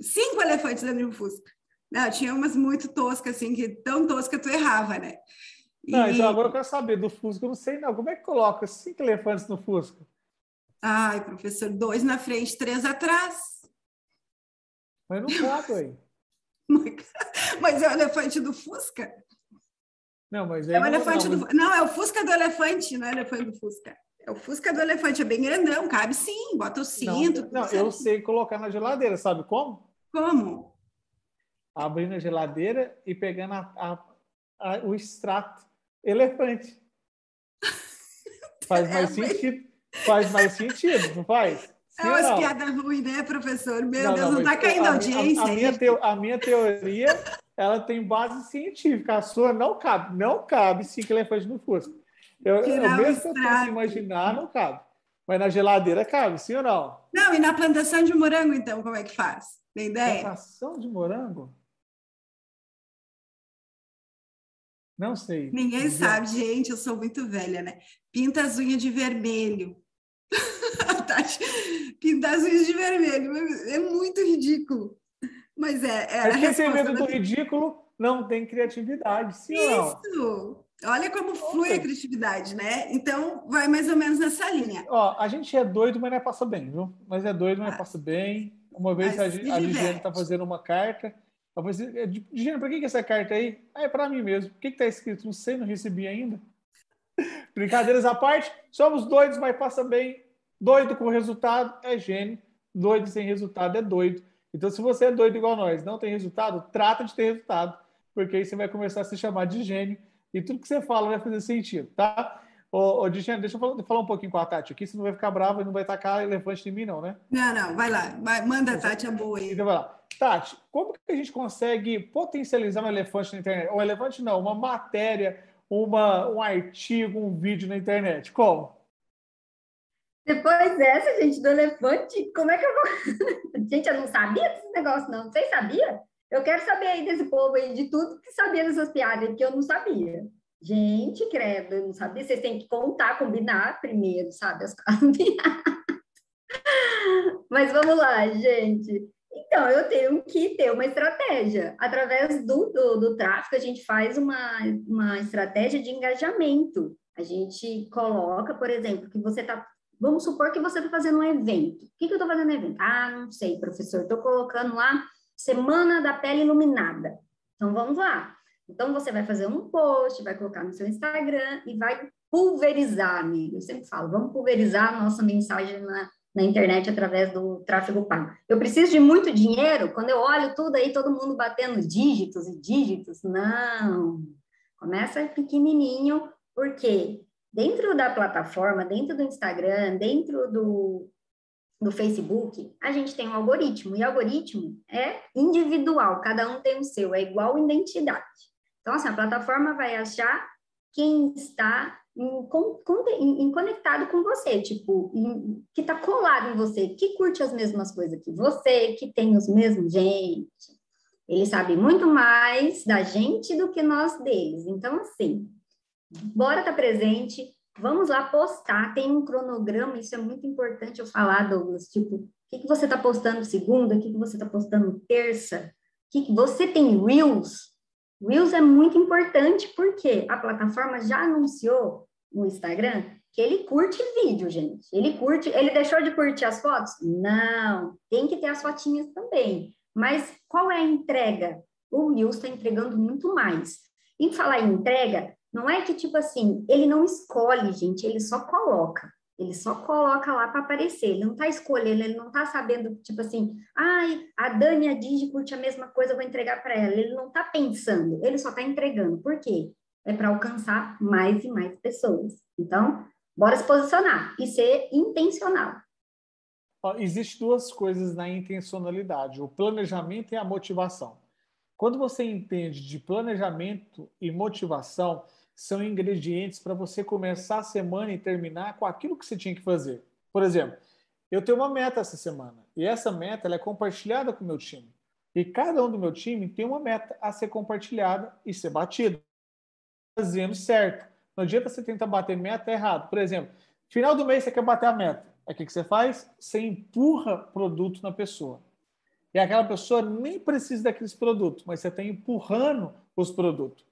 Cinco 0.02 0.42
elefantes 0.42 0.84
dentro 0.84 1.08
do 1.08 1.12
Fusca. 1.12 1.52
Não, 1.92 2.10
tinha 2.10 2.34
umas 2.34 2.56
muito 2.56 2.88
toscas, 2.88 3.36
assim, 3.36 3.54
que 3.54 3.70
tão 3.70 4.08
tosca 4.08 4.40
tu 4.40 4.50
errava, 4.50 4.98
né? 4.98 5.18
E... 5.84 5.92
Não, 5.92 6.10
então 6.10 6.28
agora 6.28 6.48
eu 6.48 6.52
quero 6.52 6.64
saber 6.64 6.98
do 6.98 7.10
Fusca, 7.10 7.46
eu 7.46 7.50
não 7.50 7.56
sei 7.56 7.78
não. 7.78 7.94
Como 7.94 8.10
é 8.10 8.16
que 8.16 8.24
coloca 8.24 8.66
cinco 8.66 9.04
elefantes 9.04 9.48
no 9.48 9.58
Fusca? 9.58 10.06
Ai, 10.82 11.24
professor, 11.24 11.70
dois 11.70 12.04
na 12.04 12.18
frente, 12.18 12.58
três 12.58 12.84
atrás. 12.84 13.62
Mas 15.08 15.22
não 15.22 15.30
cabe 15.42 15.74
aí. 15.74 15.98
Mas 17.62 17.84
é 17.84 17.88
o 17.88 17.92
elefante 17.92 18.40
do 18.40 18.52
Fusca? 18.52 19.23
Não, 20.34 20.48
mas 20.48 20.68
é 20.68 20.80
o 20.80 20.86
elefante 20.88 21.30
não, 21.30 21.38
do... 21.38 21.48
não, 21.54 21.76
é 21.76 21.84
o 21.84 21.88
Fusca 21.88 22.26
do 22.26 22.32
elefante, 22.32 22.98
não 22.98 23.06
é 23.06 23.12
o 23.12 23.14
elefante 23.14 23.44
do 23.44 23.54
Fusca. 23.54 23.96
É 24.26 24.32
o 24.32 24.36
Fusca 24.36 24.74
do 24.74 24.82
elefante, 24.82 25.22
é 25.22 25.26
bem 25.26 25.44
grandão, 25.44 25.88
cabe 25.88 26.16
sim, 26.16 26.58
bota 26.58 26.82
o 26.82 26.84
cinto. 26.84 27.48
Não, 27.52 27.62
não 27.62 27.70
eu 27.70 27.92
sei 27.92 28.20
colocar 28.20 28.58
na 28.58 28.72
geladeira, 28.72 29.16
sabe 29.16 29.44
como? 29.44 29.88
Como? 30.12 30.76
Abrindo 31.76 32.16
a 32.16 32.20
geladeira 32.20 33.00
e 33.06 33.14
pegando 33.14 33.54
a, 33.54 33.74
a, 33.78 34.06
a, 34.60 34.78
o 34.80 34.96
extrato 34.96 35.64
elefante. 36.04 36.82
Faz 38.68 38.90
mais 38.90 39.16
é, 39.16 39.28
sentido. 39.28 39.68
Faz 40.04 40.32
mais 40.32 40.54
sentido, 40.54 41.16
não 41.16 41.24
faz? 41.24 41.72
é 42.00 42.08
umas 42.08 42.40
piadas 42.40 42.76
ruins, 42.76 43.04
né, 43.04 43.22
professor? 43.22 43.86
Meu 43.86 44.04
não, 44.04 44.16
Deus, 44.16 44.32
não, 44.32 44.40
está 44.40 44.58
caindo 44.58 44.88
a, 44.88 44.94
audiência. 44.94 45.44
A, 45.44 45.46
a, 45.46 45.54
minha 45.54 45.78
teo, 45.78 46.00
a 46.02 46.16
minha 46.16 46.40
teoria 46.40 47.43
ela 47.56 47.80
tem 47.80 48.06
base 48.06 48.50
científica. 48.50 49.18
A 49.18 49.22
sua 49.22 49.54
não 49.54 49.78
cabe. 49.78 50.18
Não 50.18 50.46
cabe 50.46 50.84
cinco 50.84 51.14
elefantes 51.14 51.48
no 51.48 51.60
Fusca. 51.60 51.94
Eu, 52.44 52.58
eu 52.58 52.98
mesmo 52.98 53.22
que 53.34 53.40
eu 53.40 53.44
posso 53.44 53.68
imaginar, 53.68 54.34
não 54.34 54.48
cabe. 54.48 54.82
Mas 55.26 55.40
na 55.40 55.50
geladeira 55.50 56.04
cabe, 56.04 56.38
sim 56.38 56.56
ou 56.56 56.64
não? 56.64 57.00
Não, 57.14 57.34
e 57.34 57.40
na 57.40 57.54
plantação 57.54 58.04
de 58.04 58.14
morango, 58.14 58.54
então, 58.54 58.84
como 58.84 58.96
é 58.96 59.04
que 59.04 59.16
faz? 59.16 59.62
Tem 59.74 59.88
ideia? 59.88 60.22
Plantação 60.22 60.78
de 60.78 60.88
morango? 60.90 61.56
Não 64.98 65.16
sei. 65.16 65.50
Ninguém 65.52 65.90
sabe, 65.90 66.28
gente, 66.28 66.70
eu 66.70 66.78
sou 66.78 66.98
muito 66.98 67.28
velha, 67.28 67.62
né? 67.62 67.80
Pinta 68.12 68.42
as 68.42 68.58
unhas 68.58 68.82
de 68.82 68.90
vermelho. 68.90 69.82
Pintar 72.00 72.36
as 72.36 72.44
unhas 72.44 72.68
de 72.68 72.74
vermelho. 72.74 73.36
É 73.70 73.80
muito 73.80 74.22
ridículo. 74.22 75.00
Mas 75.58 75.84
é. 75.84 76.08
é 76.10 76.24
Mas 76.24 76.38
quem 76.38 76.54
tem 76.54 76.74
medo 76.74 76.94
do 76.94 77.06
ridículo 77.06 77.84
não 77.98 78.28
tem 78.28 78.46
criatividade, 78.46 79.38
sim 79.38 79.54
Isso! 79.54 79.98
Não? 80.16 80.64
Olha 80.86 81.10
como 81.10 81.34
flui 81.34 81.72
a 81.72 81.80
criatividade, 81.80 82.56
né? 82.56 82.92
Então, 82.92 83.44
vai 83.48 83.68
mais 83.70 83.88
ou 83.88 83.96
menos 83.96 84.20
nessa 84.20 84.50
linha. 84.52 84.84
Ó, 84.90 85.16
a 85.18 85.28
gente 85.30 85.56
é 85.56 85.64
doido, 85.64 86.00
mas 86.00 86.12
não 86.12 86.18
é 86.18 86.20
passa 86.20 86.46
bem, 86.46 86.70
viu? 86.70 86.94
Mas 87.08 87.24
é 87.24 87.32
doido, 87.32 87.60
mas 87.60 87.74
ah. 87.74 87.78
passa 87.78 87.98
bem. 87.98 88.54
Uma 88.70 88.94
vez 88.94 89.18
a, 89.18 89.24
a 89.24 89.60
Ligiane 89.60 89.98
está 89.98 90.12
fazendo 90.12 90.44
uma 90.44 90.60
carta. 90.60 91.14
Eu 91.56 91.64
falei, 91.64 92.06
Ligiane, 92.32 92.60
para 92.60 92.70
que, 92.70 92.80
que 92.80 92.84
é 92.84 92.86
essa 92.86 93.04
carta 93.04 93.34
aí? 93.34 93.64
Ah, 93.74 93.84
é 93.84 93.88
para 93.88 94.10
mim 94.10 94.22
mesmo. 94.22 94.52
O 94.52 94.60
que 94.60 94.70
está 94.70 94.86
escrito? 94.86 95.24
Não 95.24 95.32
sei, 95.32 95.56
não 95.56 95.66
recebi 95.66 96.06
ainda. 96.06 96.42
Brincadeiras 97.56 98.04
à 98.04 98.14
parte, 98.14 98.52
somos 98.72 99.06
doidos, 99.06 99.38
mas 99.38 99.56
passa 99.56 99.84
bem. 99.84 100.22
Doido 100.60 100.96
com 100.98 101.08
resultado 101.10 101.74
é 101.84 101.98
gênio. 101.98 102.38
Doido 102.76 103.08
sem 103.08 103.26
resultado 103.26 103.78
é 103.78 103.82
doido. 103.82 104.22
Então, 104.54 104.70
se 104.70 104.82
você 104.82 105.06
é 105.06 105.12
doido 105.12 105.36
igual 105.36 105.56
nós, 105.56 105.84
não 105.84 105.98
tem 105.98 106.12
resultado, 106.12 106.64
trata 106.72 107.04
de 107.04 107.14
ter 107.14 107.24
resultado, 107.24 107.78
porque 108.14 108.38
aí 108.38 108.46
você 108.46 108.56
vai 108.56 108.68
começar 108.68 109.02
a 109.02 109.04
se 109.04 109.18
chamar 109.18 109.46
de 109.46 109.64
gênio 109.64 109.98
e 110.34 110.42
tudo 110.42 110.60
que 110.60 110.68
você 110.68 110.82
fala 110.82 111.10
vai 111.10 111.20
fazer 111.20 111.42
sentido, 111.42 111.90
tá? 111.96 112.42
Ô, 112.72 113.04
ô 113.04 113.10
deixa 113.10 113.34
eu 113.34 113.60
falar, 113.60 113.84
falar, 113.84 114.00
um 114.00 114.06
pouquinho 114.06 114.32
com 114.32 114.38
a 114.38 114.46
Tati 114.46 114.74
aqui, 114.74 114.86
você 114.86 114.98
não 114.98 115.04
vai 115.04 115.14
ficar 115.14 115.32
brava 115.32 115.62
e 115.62 115.66
não 115.66 115.72
vai 115.72 115.86
tacar 115.86 116.24
elefante 116.24 116.68
em 116.68 116.72
mim, 116.72 116.86
não, 116.86 117.02
né? 117.02 117.16
Não, 117.30 117.54
não, 117.54 117.76
vai 117.76 117.90
lá, 117.90 118.16
vai, 118.22 118.46
manda 118.46 118.74
a 118.74 118.78
Tati, 118.78 119.08
é 119.08 119.12
boa 119.12 119.40
aí. 119.40 119.54
Então 119.54 119.66
vai 119.66 119.76
lá. 119.76 120.00
Tati, 120.20 120.56
como 120.72 120.94
que 120.94 121.00
a 121.12 121.16
gente 121.16 121.32
consegue 121.32 122.00
potencializar 122.00 122.84
um 122.84 122.88
elefante 122.88 123.34
na 123.34 123.40
internet? 123.40 123.72
Um 123.72 123.82
elefante 123.82 124.22
não, 124.22 124.40
uma 124.40 124.54
matéria, 124.54 125.40
uma, 125.70 126.30
um 126.30 126.42
artigo, 126.42 127.20
um 127.20 127.36
vídeo 127.36 127.68
na 127.68 127.78
internet. 127.78 128.32
Como? 128.32 128.76
Depois 130.26 130.78
dessa, 130.78 131.22
gente, 131.22 131.42
do 131.42 131.50
elefante, 131.50 132.32
como 132.34 132.52
é 132.52 132.58
que 132.58 132.66
eu 132.66 132.74
vou. 132.74 132.84
gente, 133.70 133.88
eu 133.88 133.96
não 133.96 134.08
sabia 134.08 134.50
desse 134.50 134.72
negócio, 134.72 135.12
não. 135.12 135.32
Vocês 135.32 135.50
sabiam? 135.50 136.02
Eu 136.32 136.44
quero 136.44 136.66
saber 136.66 136.88
aí 136.88 137.06
desse 137.06 137.26
povo 137.26 137.56
aí, 137.56 137.74
de 137.74 137.90
tudo 137.90 138.22
que 138.22 138.32
sabia 138.32 138.64
dessas 138.64 138.90
piadas, 138.90 139.36
que 139.36 139.44
eu 139.44 139.52
não 139.52 139.62
sabia. 139.62 140.26
Gente, 140.62 141.30
credo, 141.30 141.76
eu 141.76 141.88
não 141.88 141.94
sabia. 141.94 142.24
Vocês 142.24 142.40
têm 142.40 142.58
que 142.58 142.68
contar, 142.68 143.20
combinar 143.20 143.82
primeiro, 143.82 144.32
sabe? 144.32 144.64
As 144.64 144.74
Mas 147.52 147.74
vamos 147.74 147.98
lá, 147.98 148.28
gente. 148.30 149.10
Então, 149.32 149.70
eu 149.70 149.90
tenho 149.90 150.24
que 150.24 150.56
ter 150.56 150.72
uma 150.72 150.86
estratégia. 150.86 151.76
Através 151.80 152.46
do, 152.46 152.72
do, 152.72 153.00
do 153.00 153.18
a 153.22 153.60
gente 153.60 153.84
faz 153.84 154.18
uma, 154.18 154.60
uma 154.88 155.20
estratégia 155.20 155.82
de 155.82 155.90
engajamento. 155.90 156.96
A 157.18 157.22
gente 157.22 157.90
coloca, 157.92 158.54
por 158.54 158.70
exemplo, 158.70 159.10
que 159.10 159.20
você 159.20 159.42
está. 159.42 159.68
Vamos 160.04 160.26
supor 160.26 160.52
que 160.52 160.60
você 160.60 160.80
está 160.80 160.92
fazendo 160.92 161.20
um 161.20 161.24
evento. 161.24 161.86
O 161.86 161.90
que, 161.98 162.08
que 162.08 162.14
eu 162.14 162.18
estou 162.18 162.28
fazendo 162.28 162.48
no 162.48 162.54
evento? 162.54 162.76
Ah, 162.78 163.10
não 163.10 163.32
sei, 163.32 163.58
professor. 163.58 164.02
Estou 164.02 164.18
colocando 164.18 164.76
lá 164.76 165.02
Semana 165.34 166.02
da 166.02 166.12
Pele 166.12 166.42
Iluminada. 166.42 167.18
Então, 167.56 167.74
vamos 167.74 167.98
lá. 167.98 168.36
Então, 168.68 168.94
você 168.94 169.14
vai 169.14 169.26
fazer 169.26 169.48
um 169.48 169.70
post, 169.70 170.22
vai 170.22 170.38
colocar 170.38 170.62
no 170.62 170.74
seu 170.74 170.86
Instagram 170.86 171.62
e 171.66 171.78
vai 171.78 172.10
pulverizar, 172.30 173.22
amigo. 173.22 173.56
Eu 173.56 173.62
sempre 173.62 173.86
falo, 173.86 174.12
vamos 174.12 174.34
pulverizar 174.34 174.94
a 174.94 175.04
nossa 175.04 175.24
mensagem 175.24 175.80
na, 175.80 176.10
na 176.36 176.44
internet 176.44 176.90
através 176.90 177.32
do 177.32 177.64
tráfego 177.66 178.04
pago. 178.04 178.30
Eu 178.50 178.60
preciso 178.60 178.92
de 178.92 179.00
muito 179.00 179.32
dinheiro? 179.32 179.94
Quando 179.94 180.10
eu 180.10 180.20
olho 180.20 180.54
tudo 180.54 180.76
aí, 180.76 180.92
todo 180.92 181.12
mundo 181.12 181.38
batendo 181.38 181.80
dígitos 181.80 182.46
e 182.50 182.60
dígitos. 182.60 183.24
Não. 183.24 184.22
Começa 184.76 185.24
pequenininho, 185.28 186.28
porque 186.54 187.23
dentro 187.54 187.96
da 187.96 188.10
plataforma, 188.10 188.84
dentro 188.84 189.16
do 189.16 189.24
Instagram, 189.24 189.98
dentro 189.98 190.52
do, 190.52 191.10
do 191.80 191.92
Facebook, 191.92 192.76
a 192.82 192.92
gente 192.92 193.16
tem 193.16 193.28
um 193.28 193.34
algoritmo, 193.34 193.96
e 193.96 194.04
algoritmo 194.04 194.82
é 194.90 195.20
individual, 195.36 196.20
cada 196.22 196.50
um 196.50 196.62
tem 196.62 196.80
o 196.80 196.84
seu, 196.84 197.14
é 197.14 197.22
igual 197.22 197.58
identidade. 197.58 198.24
Então, 198.82 198.96
assim, 198.96 199.08
a 199.08 199.14
plataforma 199.14 199.76
vai 199.76 199.96
achar 199.96 200.50
quem 200.92 201.34
está 201.36 201.98
em, 202.18 202.48
em, 203.20 203.44
em 203.44 203.52
conectado 203.52 204.10
com 204.12 204.24
você, 204.24 204.62
tipo, 204.62 205.12
em, 205.14 205.64
que 205.74 205.82
está 205.82 205.96
colado 205.96 206.50
em 206.50 206.58
você, 206.58 206.90
que 206.90 207.16
curte 207.16 207.42
as 207.42 207.54
mesmas 207.54 207.94
coisas 207.94 208.20
que 208.22 208.32
você, 208.32 208.94
que 208.94 209.14
tem 209.14 209.38
os 209.38 209.48
mesmos 209.48 209.92
gente. 209.92 210.48
Ele 211.28 211.46
sabe 211.46 211.76
muito 211.76 212.06
mais 212.06 212.84
da 212.84 213.02
gente 213.02 213.56
do 213.56 213.72
que 213.72 213.82
nós 213.82 214.20
deles. 214.20 214.68
Então, 214.68 215.00
assim, 215.00 215.50
bora 216.22 216.60
estar 216.60 216.72
tá 216.72 216.78
presente, 216.78 217.54
vamos 217.80 218.10
lá 218.10 218.24
postar. 218.26 218.94
Tem 218.94 219.12
um 219.12 219.26
cronograma, 219.26 219.98
isso 219.98 220.16
é 220.16 220.18
muito 220.18 220.46
importante 220.46 221.00
eu 221.00 221.06
falar, 221.06 221.50
Douglas. 221.50 221.88
Tipo, 221.88 222.16
o 222.16 222.30
que, 222.52 222.60
que 222.60 222.68
você 222.68 222.86
está 222.86 222.98
postando 222.98 223.44
segunda, 223.44 223.96
o 223.96 224.00
que, 224.00 224.12
que 224.12 224.18
você 224.18 224.36
está 224.36 224.48
postando 224.48 225.02
terça? 225.08 225.72
Que, 226.12 226.24
que 226.26 226.34
você 226.34 226.68
tem 226.68 227.04
Reels? 227.04 227.74
Reels 228.22 228.54
é 228.54 228.62
muito 228.62 228.98
importante 228.98 229.68
porque 229.76 230.26
a 230.30 230.38
plataforma 230.38 231.02
já 231.02 231.24
anunciou 231.24 232.08
no 232.32 232.46
Instagram 232.46 233.04
que 233.34 233.42
ele 233.42 233.64
curte 233.64 234.02
vídeo, 234.22 234.50
gente. 234.50 234.88
Ele 234.94 235.18
curte, 235.18 235.50
ele 235.50 235.72
deixou 235.72 236.02
de 236.02 236.12
curtir 236.12 236.46
as 236.46 236.62
fotos? 236.62 236.94
Não, 237.02 237.98
tem 238.10 238.28
que 238.28 238.38
ter 238.38 238.48
as 238.48 238.62
fotinhas 238.62 239.08
também. 239.08 239.74
Mas 239.94 240.32
qual 240.48 240.72
é 240.72 240.78
a 240.78 240.84
entrega? 240.84 241.62
O 241.92 242.14
Reels 242.14 242.36
está 242.36 242.48
entregando 242.48 242.98
muito 242.98 243.34
mais. 243.34 243.80
Em 244.20 244.32
falar 244.32 244.60
em 244.60 244.74
entrega, 244.74 245.36
não 245.54 245.70
é 245.70 245.82
que 245.84 245.94
tipo 245.94 246.18
assim, 246.18 246.66
ele 246.68 246.88
não 246.88 247.06
escolhe, 247.06 247.72
gente, 247.74 248.06
ele 248.06 248.20
só 248.20 248.46
coloca. 248.46 249.12
Ele 249.38 249.54
só 249.54 249.76
coloca 249.76 250.32
lá 250.32 250.48
para 250.48 250.62
aparecer, 250.62 251.08
ele 251.08 251.26
não 251.26 251.34
está 251.34 251.48
escolhendo, 251.48 252.04
ele 252.04 252.16
não 252.16 252.28
está 252.28 252.46
sabendo, 252.46 252.96
tipo 252.98 253.20
assim, 253.22 253.56
ai, 253.76 254.28
a 254.38 254.50
Dani 254.50 254.86
e 254.86 254.90
a 254.90 254.94
Digi 254.94 255.32
curte 255.32 255.54
a 255.54 255.58
mesma 255.58 255.88
coisa, 255.88 256.14
eu 256.14 256.18
vou 256.18 256.26
entregar 256.26 256.62
para 256.62 256.76
ela. 256.76 256.94
Ele 256.94 257.16
não 257.16 257.28
está 257.28 257.44
pensando, 257.44 258.24
ele 258.24 258.38
só 258.38 258.50
está 258.50 258.62
entregando. 258.62 259.18
Por 259.18 259.40
quê? 259.40 259.72
É 260.06 260.14
para 260.14 260.30
alcançar 260.30 261.02
mais 261.02 261.44
e 261.44 261.50
mais 261.50 261.76
pessoas. 261.80 262.34
Então, 262.60 263.06
bora 263.36 263.58
se 263.58 263.66
posicionar 263.66 264.36
e 264.40 264.46
ser 264.46 264.90
intencional. 264.92 265.76
Existem 266.98 267.48
duas 267.48 267.72
coisas 267.72 268.14
na 268.16 268.30
intencionalidade: 268.30 269.42
o 269.42 269.48
planejamento 269.48 270.34
e 270.34 270.38
a 270.38 270.44
motivação. 270.44 271.18
Quando 271.76 271.98
você 271.98 272.24
entende 272.24 272.86
de 272.88 273.00
planejamento 273.00 274.10
e 274.22 274.32
motivação, 274.32 275.24
são 275.56 275.84
ingredientes 275.84 276.60
para 276.60 276.74
você 276.74 277.04
começar 277.04 277.60
a 277.60 277.64
semana 277.64 278.12
e 278.12 278.18
terminar 278.18 278.78
com 278.78 278.86
aquilo 278.86 279.18
que 279.18 279.26
você 279.26 279.38
tinha 279.38 279.56
que 279.56 279.62
fazer. 279.62 280.04
Por 280.32 280.44
exemplo, 280.44 280.78
eu 281.32 281.42
tenho 281.42 281.58
uma 281.58 281.70
meta 281.70 282.02
essa 282.02 282.18
semana 282.18 282.58
e 282.76 282.86
essa 282.86 283.12
meta 283.12 283.48
é 283.48 283.58
compartilhada 283.58 284.34
com 284.34 284.44
o 284.44 284.48
meu 284.48 284.58
time. 284.58 284.92
E 285.36 285.44
cada 285.44 285.84
um 285.84 285.90
do 285.90 285.98
meu 285.98 286.12
time 286.12 286.48
tem 286.48 286.66
uma 286.66 286.80
meta 286.80 287.18
a 287.22 287.32
ser 287.32 287.48
compartilhada 287.48 288.34
e 288.46 288.54
ser 288.54 288.70
batida. 288.70 289.20
Fazendo 290.18 290.54
certo. 290.54 291.12
Não 291.36 291.44
adianta 291.44 291.70
você 291.70 291.82
tentar 291.82 292.06
bater 292.06 292.38
meta 292.38 292.72
errado. 292.72 293.10
Por 293.10 293.18
exemplo, 293.18 293.52
final 293.90 294.16
do 294.16 294.26
mês 294.26 294.44
você 294.44 294.52
quer 294.52 294.62
bater 294.62 294.86
a 294.86 294.94
meta. 294.94 295.26
Aí 295.48 295.54
o 295.54 295.58
que 295.58 295.72
você 295.72 295.84
faz? 295.84 296.30
Você 296.40 296.60
empurra 296.60 297.38
produto 297.38 298.02
na 298.04 298.12
pessoa. 298.12 298.62
E 299.34 299.40
aquela 299.40 299.64
pessoa 299.64 300.02
nem 300.02 300.40
precisa 300.40 300.84
daqueles 300.84 301.16
produtos, 301.16 301.66
mas 301.66 301.80
você 301.80 301.88
está 301.88 302.04
empurrando 302.04 302.94
os 303.16 303.32
produtos. 303.32 303.84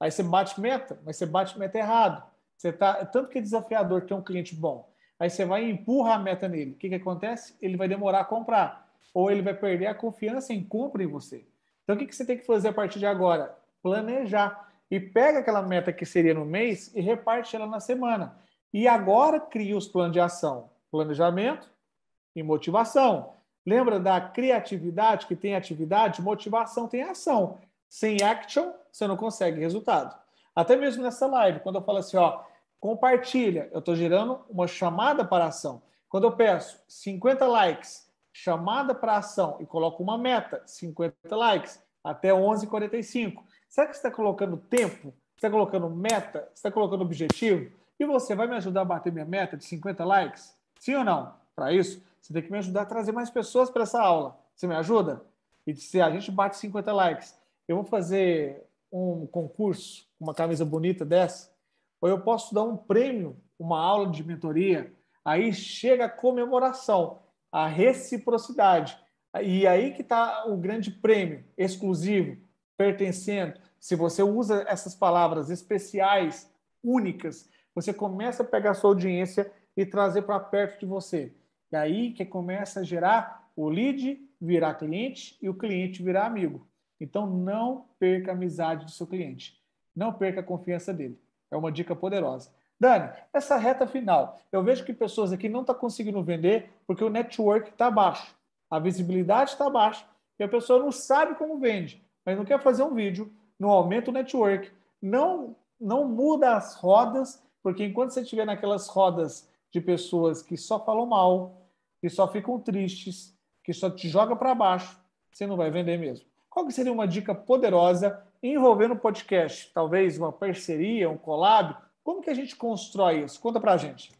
Aí 0.00 0.10
você 0.10 0.22
bate 0.22 0.58
meta, 0.58 0.98
mas 1.04 1.16
você 1.16 1.26
bate 1.26 1.58
meta 1.58 1.78
errado. 1.78 2.24
Você 2.56 2.72
tá, 2.72 3.04
tanto 3.04 3.28
que 3.28 3.38
é 3.38 3.42
desafiador 3.42 4.02
ter 4.02 4.14
um 4.14 4.22
cliente 4.22 4.54
bom. 4.54 4.90
Aí 5.18 5.28
você 5.28 5.44
vai 5.44 5.66
e 5.66 5.70
empurra 5.70 6.14
a 6.14 6.18
meta 6.18 6.48
nele. 6.48 6.72
O 6.72 6.74
que, 6.74 6.88
que 6.88 6.94
acontece? 6.94 7.54
Ele 7.60 7.76
vai 7.76 7.86
demorar 7.86 8.20
a 8.20 8.24
comprar. 8.24 8.88
Ou 9.12 9.30
ele 9.30 9.42
vai 9.42 9.52
perder 9.52 9.86
a 9.86 9.94
confiança 9.94 10.54
em 10.54 10.64
compra 10.64 11.02
em 11.02 11.06
você. 11.06 11.44
Então 11.84 11.94
o 11.94 11.98
que, 11.98 12.06
que 12.06 12.16
você 12.16 12.24
tem 12.24 12.38
que 12.38 12.46
fazer 12.46 12.68
a 12.68 12.72
partir 12.72 12.98
de 12.98 13.06
agora? 13.06 13.54
Planejar. 13.82 14.68
E 14.90 14.98
pega 14.98 15.40
aquela 15.40 15.62
meta 15.62 15.92
que 15.92 16.06
seria 16.06 16.32
no 16.32 16.46
mês 16.46 16.90
e 16.94 17.00
reparte 17.00 17.54
ela 17.54 17.66
na 17.66 17.80
semana. 17.80 18.36
E 18.72 18.88
agora 18.88 19.38
cria 19.38 19.76
os 19.76 19.86
planos 19.86 20.12
de 20.12 20.20
ação. 20.20 20.70
Planejamento 20.90 21.70
e 22.34 22.42
motivação. 22.42 23.34
Lembra 23.66 24.00
da 24.00 24.20
criatividade 24.20 25.26
que 25.26 25.36
tem 25.36 25.54
atividade? 25.54 26.22
Motivação 26.22 26.88
tem 26.88 27.02
ação. 27.02 27.58
Sem 27.90 28.22
action, 28.22 28.72
você 28.92 29.04
não 29.08 29.16
consegue 29.16 29.60
resultado. 29.60 30.16
Até 30.54 30.76
mesmo 30.76 31.02
nessa 31.02 31.26
live, 31.26 31.58
quando 31.58 31.74
eu 31.74 31.82
falo 31.82 31.98
assim, 31.98 32.16
ó, 32.16 32.44
compartilha, 32.78 33.68
eu 33.72 33.80
estou 33.80 33.96
gerando 33.96 34.40
uma 34.48 34.68
chamada 34.68 35.24
para 35.24 35.46
ação. 35.46 35.82
Quando 36.08 36.24
eu 36.24 36.32
peço 36.32 36.80
50 36.86 37.44
likes, 37.48 38.08
chamada 38.32 38.94
para 38.94 39.16
ação 39.16 39.56
e 39.58 39.66
coloco 39.66 40.04
uma 40.04 40.16
meta, 40.16 40.62
50 40.64 41.36
likes, 41.36 41.82
até 42.02 42.30
11h45. 42.30 43.42
Será 43.68 43.88
que 43.88 43.94
você 43.94 43.98
está 43.98 44.10
colocando 44.10 44.56
tempo? 44.56 45.12
Você 45.34 45.46
está 45.46 45.50
colocando 45.50 45.90
meta? 45.90 46.48
Você 46.48 46.60
está 46.60 46.70
colocando 46.70 47.02
objetivo? 47.02 47.72
E 47.98 48.06
você 48.06 48.36
vai 48.36 48.46
me 48.46 48.54
ajudar 48.54 48.82
a 48.82 48.84
bater 48.84 49.12
minha 49.12 49.24
meta 49.24 49.56
de 49.56 49.64
50 49.64 50.04
likes? 50.04 50.56
Sim 50.78 50.94
ou 50.94 51.04
não? 51.04 51.34
Para 51.56 51.72
isso, 51.72 52.00
você 52.20 52.32
tem 52.32 52.42
que 52.42 52.52
me 52.52 52.58
ajudar 52.58 52.82
a 52.82 52.86
trazer 52.86 53.10
mais 53.10 53.30
pessoas 53.30 53.68
para 53.68 53.82
essa 53.82 54.00
aula. 54.00 54.38
Você 54.54 54.68
me 54.68 54.76
ajuda? 54.76 55.22
E 55.66 55.74
se 55.74 56.00
a 56.00 56.08
gente 56.10 56.30
bate 56.30 56.56
50 56.56 56.92
likes, 56.92 57.39
eu 57.70 57.76
vou 57.76 57.84
fazer 57.84 58.66
um 58.90 59.28
concurso, 59.28 60.04
uma 60.18 60.34
camisa 60.34 60.64
bonita 60.64 61.04
dessa, 61.04 61.54
ou 62.00 62.08
eu 62.08 62.20
posso 62.20 62.52
dar 62.52 62.64
um 62.64 62.76
prêmio, 62.76 63.36
uma 63.56 63.80
aula 63.80 64.10
de 64.10 64.24
mentoria, 64.24 64.92
aí 65.24 65.52
chega 65.52 66.06
a 66.06 66.08
comemoração, 66.08 67.22
a 67.52 67.68
reciprocidade. 67.68 68.98
E 69.40 69.68
aí 69.68 69.92
que 69.92 70.02
está 70.02 70.46
o 70.46 70.56
grande 70.56 70.90
prêmio, 70.90 71.44
exclusivo, 71.56 72.36
pertencendo. 72.76 73.60
Se 73.78 73.94
você 73.94 74.20
usa 74.20 74.64
essas 74.66 74.96
palavras 74.96 75.48
especiais, 75.48 76.52
únicas, 76.82 77.48
você 77.72 77.94
começa 77.94 78.42
a 78.42 78.46
pegar 78.46 78.72
a 78.72 78.74
sua 78.74 78.90
audiência 78.90 79.48
e 79.76 79.86
trazer 79.86 80.22
para 80.22 80.40
perto 80.40 80.80
de 80.80 80.86
você. 80.86 81.32
E 81.70 81.76
aí 81.76 82.12
que 82.14 82.24
começa 82.24 82.80
a 82.80 82.84
gerar 82.84 83.48
o 83.54 83.68
lead 83.68 84.28
virar 84.40 84.74
cliente 84.74 85.38
e 85.40 85.48
o 85.48 85.54
cliente 85.54 86.02
virar 86.02 86.26
amigo. 86.26 86.69
Então, 87.00 87.26
não 87.26 87.86
perca 87.98 88.30
a 88.30 88.34
amizade 88.34 88.84
do 88.84 88.90
seu 88.90 89.06
cliente. 89.06 89.58
Não 89.96 90.12
perca 90.12 90.40
a 90.40 90.44
confiança 90.44 90.92
dele. 90.92 91.18
É 91.50 91.56
uma 91.56 91.72
dica 91.72 91.96
poderosa. 91.96 92.50
Dani, 92.80 93.10
essa 93.30 93.58
reta 93.58 93.86
final, 93.86 94.38
eu 94.50 94.62
vejo 94.62 94.86
que 94.86 94.94
pessoas 94.94 95.32
aqui 95.32 95.50
não 95.50 95.60
estão 95.60 95.74
tá 95.74 95.80
conseguindo 95.80 96.22
vender 96.22 96.70
porque 96.86 97.04
o 97.04 97.10
network 97.10 97.68
está 97.68 97.90
baixo, 97.90 98.34
a 98.70 98.78
visibilidade 98.78 99.50
está 99.50 99.68
baixa 99.68 100.06
e 100.38 100.42
a 100.42 100.48
pessoa 100.48 100.78
não 100.78 100.90
sabe 100.90 101.34
como 101.34 101.58
vende, 101.58 102.02
mas 102.24 102.38
não 102.38 102.44
quer 102.46 102.58
fazer 102.62 102.82
um 102.82 102.94
vídeo, 102.94 103.30
não 103.58 103.68
aumenta 103.68 104.10
o 104.10 104.14
network, 104.14 104.72
não, 105.02 105.54
não 105.78 106.08
muda 106.08 106.56
as 106.56 106.74
rodas, 106.74 107.42
porque 107.62 107.84
enquanto 107.84 108.12
você 108.12 108.22
estiver 108.22 108.46
naquelas 108.46 108.88
rodas 108.88 109.46
de 109.70 109.78
pessoas 109.78 110.42
que 110.42 110.56
só 110.56 110.82
falam 110.82 111.04
mal, 111.04 111.68
que 112.00 112.08
só 112.08 112.26
ficam 112.28 112.58
tristes, 112.58 113.36
que 113.62 113.74
só 113.74 113.90
te 113.90 114.08
joga 114.08 114.34
para 114.34 114.54
baixo, 114.54 114.98
você 115.30 115.46
não 115.46 115.56
vai 115.58 115.70
vender 115.70 115.98
mesmo. 115.98 116.26
Qual 116.50 116.66
que 116.66 116.72
seria 116.72 116.92
uma 116.92 117.06
dica 117.06 117.32
poderosa 117.32 118.26
envolvendo 118.42 118.94
o 118.94 118.98
podcast? 118.98 119.72
Talvez 119.72 120.18
uma 120.18 120.32
parceria, 120.32 121.08
um 121.08 121.16
collab? 121.16 121.76
Como 122.02 122.20
que 122.20 122.28
a 122.28 122.34
gente 122.34 122.56
constrói 122.56 123.22
isso? 123.22 123.40
Conta 123.40 123.60
para 123.60 123.74
a 123.74 123.76
gente. 123.76 124.12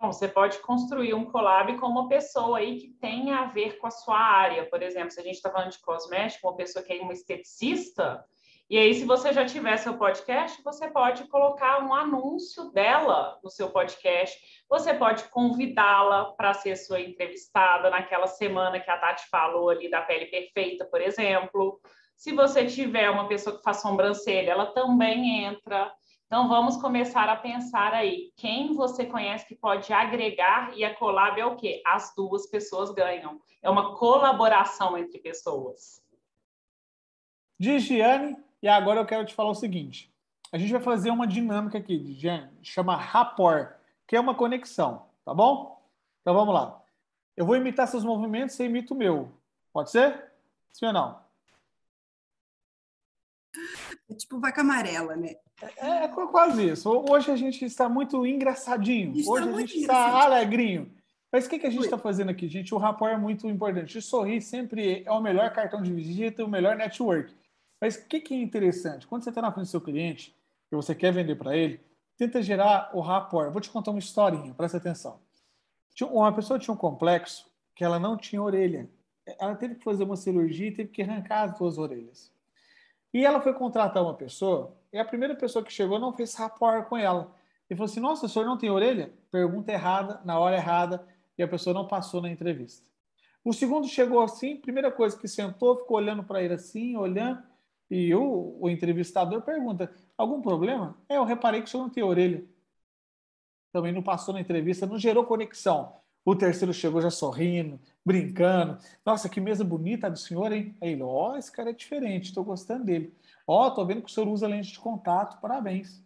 Bom, 0.00 0.12
você 0.12 0.26
pode 0.26 0.58
construir 0.58 1.14
um 1.14 1.24
collab 1.24 1.78
com 1.78 1.86
uma 1.86 2.08
pessoa 2.08 2.58
aí 2.58 2.80
que 2.80 2.88
tenha 2.88 3.38
a 3.38 3.44
ver 3.46 3.78
com 3.78 3.86
a 3.86 3.90
sua 3.90 4.18
área. 4.18 4.68
Por 4.68 4.82
exemplo, 4.82 5.12
se 5.12 5.20
a 5.20 5.22
gente 5.22 5.36
está 5.36 5.48
falando 5.48 5.70
de 5.70 5.78
cosmético, 5.78 6.48
uma 6.48 6.56
pessoa 6.56 6.84
que 6.84 6.92
é 6.92 7.00
uma 7.00 7.12
esteticista, 7.12 8.24
e 8.68 8.76
aí, 8.76 8.94
se 8.94 9.04
você 9.04 9.32
já 9.32 9.46
tiver 9.46 9.76
seu 9.76 9.96
podcast, 9.96 10.60
você 10.64 10.90
pode 10.90 11.28
colocar 11.28 11.80
um 11.84 11.94
anúncio 11.94 12.64
dela 12.72 13.38
no 13.40 13.48
seu 13.48 13.70
podcast. 13.70 14.36
Você 14.68 14.92
pode 14.92 15.22
convidá-la 15.28 16.32
para 16.32 16.52
ser 16.52 16.74
sua 16.74 17.00
entrevistada 17.00 17.88
naquela 17.90 18.26
semana 18.26 18.80
que 18.80 18.90
a 18.90 18.98
Tati 18.98 19.28
falou 19.28 19.70
ali 19.70 19.88
da 19.88 20.02
pele 20.02 20.26
perfeita, 20.26 20.84
por 20.84 21.00
exemplo. 21.00 21.80
Se 22.16 22.32
você 22.32 22.66
tiver 22.66 23.08
uma 23.08 23.28
pessoa 23.28 23.56
que 23.56 23.62
faz 23.62 23.76
sobrancelha, 23.80 24.50
ela 24.50 24.66
também 24.66 25.44
entra. 25.44 25.92
Então, 26.26 26.48
vamos 26.48 26.76
começar 26.76 27.28
a 27.28 27.36
pensar 27.36 27.94
aí. 27.94 28.32
Quem 28.36 28.74
você 28.74 29.06
conhece 29.06 29.46
que 29.46 29.54
pode 29.54 29.92
agregar 29.92 30.76
e 30.76 30.84
a 30.84 30.92
collab 30.92 31.40
é 31.40 31.46
o 31.46 31.54
quê? 31.54 31.80
As 31.86 32.12
duas 32.16 32.50
pessoas 32.50 32.90
ganham. 32.90 33.40
É 33.62 33.70
uma 33.70 33.96
colaboração 33.96 34.98
entre 34.98 35.20
pessoas. 35.20 36.04
Gigiane, 37.60 38.36
e 38.62 38.68
agora 38.68 39.00
eu 39.00 39.06
quero 39.06 39.24
te 39.24 39.34
falar 39.34 39.50
o 39.50 39.54
seguinte. 39.54 40.12
A 40.52 40.58
gente 40.58 40.72
vai 40.72 40.80
fazer 40.80 41.10
uma 41.10 41.26
dinâmica 41.26 41.78
aqui, 41.78 41.98
Gigiane, 41.98 42.50
chama 42.62 42.96
rapport, 42.96 43.74
que 44.06 44.16
é 44.16 44.20
uma 44.20 44.34
conexão, 44.34 45.06
tá 45.24 45.34
bom? 45.34 45.82
Então 46.20 46.34
vamos 46.34 46.54
lá. 46.54 46.82
Eu 47.36 47.44
vou 47.44 47.56
imitar 47.56 47.86
seus 47.86 48.04
movimentos, 48.04 48.54
você 48.54 48.64
imita 48.64 48.94
o 48.94 48.96
meu. 48.96 49.32
Pode 49.72 49.90
ser? 49.90 50.32
Sim 50.72 50.86
ou 50.86 50.92
não? 50.92 51.20
É 54.08 54.14
tipo 54.14 54.38
vaca 54.38 54.60
amarela, 54.60 55.16
né? 55.16 55.36
É, 55.76 56.04
é 56.04 56.08
quase 56.08 56.68
isso. 56.68 56.90
Hoje 57.10 57.30
a 57.30 57.36
gente 57.36 57.64
está 57.64 57.88
muito 57.88 58.26
engraçadinho. 58.26 59.12
Hoje 59.26 59.48
a 59.48 59.52
gente 59.52 59.78
está 59.78 60.24
alegrinho. 60.24 60.92
Mas 61.32 61.46
o 61.46 61.50
que, 61.50 61.58
que 61.58 61.66
a 61.66 61.70
gente 61.70 61.84
está 61.84 61.98
fazendo 61.98 62.30
aqui, 62.30 62.48
gente? 62.48 62.74
O 62.74 62.78
rapport 62.78 63.12
é 63.12 63.16
muito 63.16 63.48
importante. 63.48 63.98
O 63.98 64.02
sorrir 64.02 64.40
sempre 64.40 65.02
é 65.04 65.10
o 65.10 65.20
melhor 65.20 65.52
cartão 65.52 65.82
de 65.82 65.92
visita, 65.92 66.44
o 66.44 66.48
melhor 66.48 66.76
network. 66.76 67.34
Mas 67.80 67.96
o 67.96 68.06
que, 68.06 68.20
que 68.20 68.34
é 68.34 68.38
interessante? 68.38 69.06
Quando 69.06 69.22
você 69.22 69.28
está 69.28 69.42
na 69.42 69.52
frente 69.52 69.66
do 69.66 69.70
seu 69.70 69.80
cliente 69.80 70.34
e 70.70 70.76
você 70.76 70.94
quer 70.94 71.12
vender 71.12 71.36
para 71.36 71.56
ele, 71.56 71.80
tenta 72.16 72.42
gerar 72.42 72.90
o 72.94 73.00
rapport. 73.00 73.52
Vou 73.52 73.60
te 73.60 73.70
contar 73.70 73.90
uma 73.90 73.98
historinha, 73.98 74.54
presta 74.54 74.78
atenção. 74.78 75.20
Uma 76.02 76.32
pessoa 76.32 76.58
tinha 76.58 76.74
um 76.74 76.76
complexo 76.76 77.50
que 77.74 77.84
ela 77.84 77.98
não 77.98 78.16
tinha 78.16 78.42
orelha. 78.42 78.88
Ela 79.38 79.54
teve 79.54 79.74
que 79.74 79.84
fazer 79.84 80.04
uma 80.04 80.16
cirurgia 80.16 80.68
e 80.68 80.72
teve 80.72 80.90
que 80.90 81.02
arrancar 81.02 81.42
as 81.42 81.58
duas 81.58 81.78
orelhas. 81.78 82.32
E 83.12 83.24
ela 83.24 83.40
foi 83.40 83.54
contratar 83.54 84.02
uma 84.02 84.14
pessoa, 84.14 84.76
e 84.92 84.98
a 84.98 85.04
primeira 85.04 85.34
pessoa 85.34 85.64
que 85.64 85.72
chegou 85.72 85.98
não 85.98 86.12
fez 86.12 86.34
rapport 86.34 86.86
com 86.86 86.96
ela. 86.96 87.34
E 87.68 87.74
falou 87.74 87.90
assim: 87.90 88.00
Nossa, 88.00 88.26
o 88.26 88.28
senhor 88.28 88.44
não 88.44 88.58
tem 88.58 88.70
orelha? 88.70 89.12
Pergunta 89.30 89.72
errada, 89.72 90.20
na 90.24 90.38
hora 90.38 90.56
errada, 90.56 91.06
e 91.38 91.42
a 91.42 91.48
pessoa 91.48 91.74
não 91.74 91.86
passou 91.86 92.20
na 92.20 92.30
entrevista. 92.30 92.86
O 93.44 93.52
segundo 93.52 93.86
chegou 93.86 94.20
assim, 94.20 94.56
primeira 94.56 94.90
coisa 94.90 95.16
que 95.16 95.28
sentou, 95.28 95.78
ficou 95.78 95.96
olhando 95.96 96.24
para 96.24 96.42
ele 96.42 96.54
assim, 96.54 96.96
olhando, 96.96 97.42
e 97.90 98.14
o, 98.14 98.68
entrevistador 98.68 99.42
pergunta: 99.42 99.92
Algum 100.16 100.40
problema? 100.40 100.96
É, 101.08 101.16
eu 101.16 101.24
reparei 101.24 101.60
que 101.62 101.68
o 101.68 101.70
senhor 101.70 101.84
não 101.84 101.90
tem 101.90 102.02
orelha. 102.02 102.44
Também 103.72 103.92
não 103.92 104.02
passou 104.02 104.34
na 104.34 104.40
entrevista, 104.40 104.86
não 104.86 104.98
gerou 104.98 105.24
conexão. 105.24 105.94
O 106.24 106.34
terceiro 106.34 106.74
chegou 106.74 107.00
já 107.00 107.10
sorrindo, 107.10 107.78
brincando. 108.04 108.78
Nossa, 109.04 109.28
que 109.28 109.40
mesa 109.40 109.62
bonita 109.62 110.10
do 110.10 110.18
senhor, 110.18 110.50
hein? 110.50 110.76
Aí 110.80 110.92
ele, 110.92 111.02
ó, 111.02 111.32
oh, 111.32 111.36
esse 111.36 111.52
cara 111.52 111.70
é 111.70 111.72
diferente, 111.72 112.26
estou 112.26 112.42
gostando 112.42 112.84
dele. 112.84 113.14
Ó, 113.46 113.66
oh, 113.66 113.70
tô 113.70 113.86
vendo 113.86 114.02
que 114.02 114.10
o 114.10 114.12
senhor 114.12 114.28
usa 114.28 114.48
lente 114.48 114.72
de 114.72 114.80
contato, 114.80 115.40
parabéns. 115.40 116.04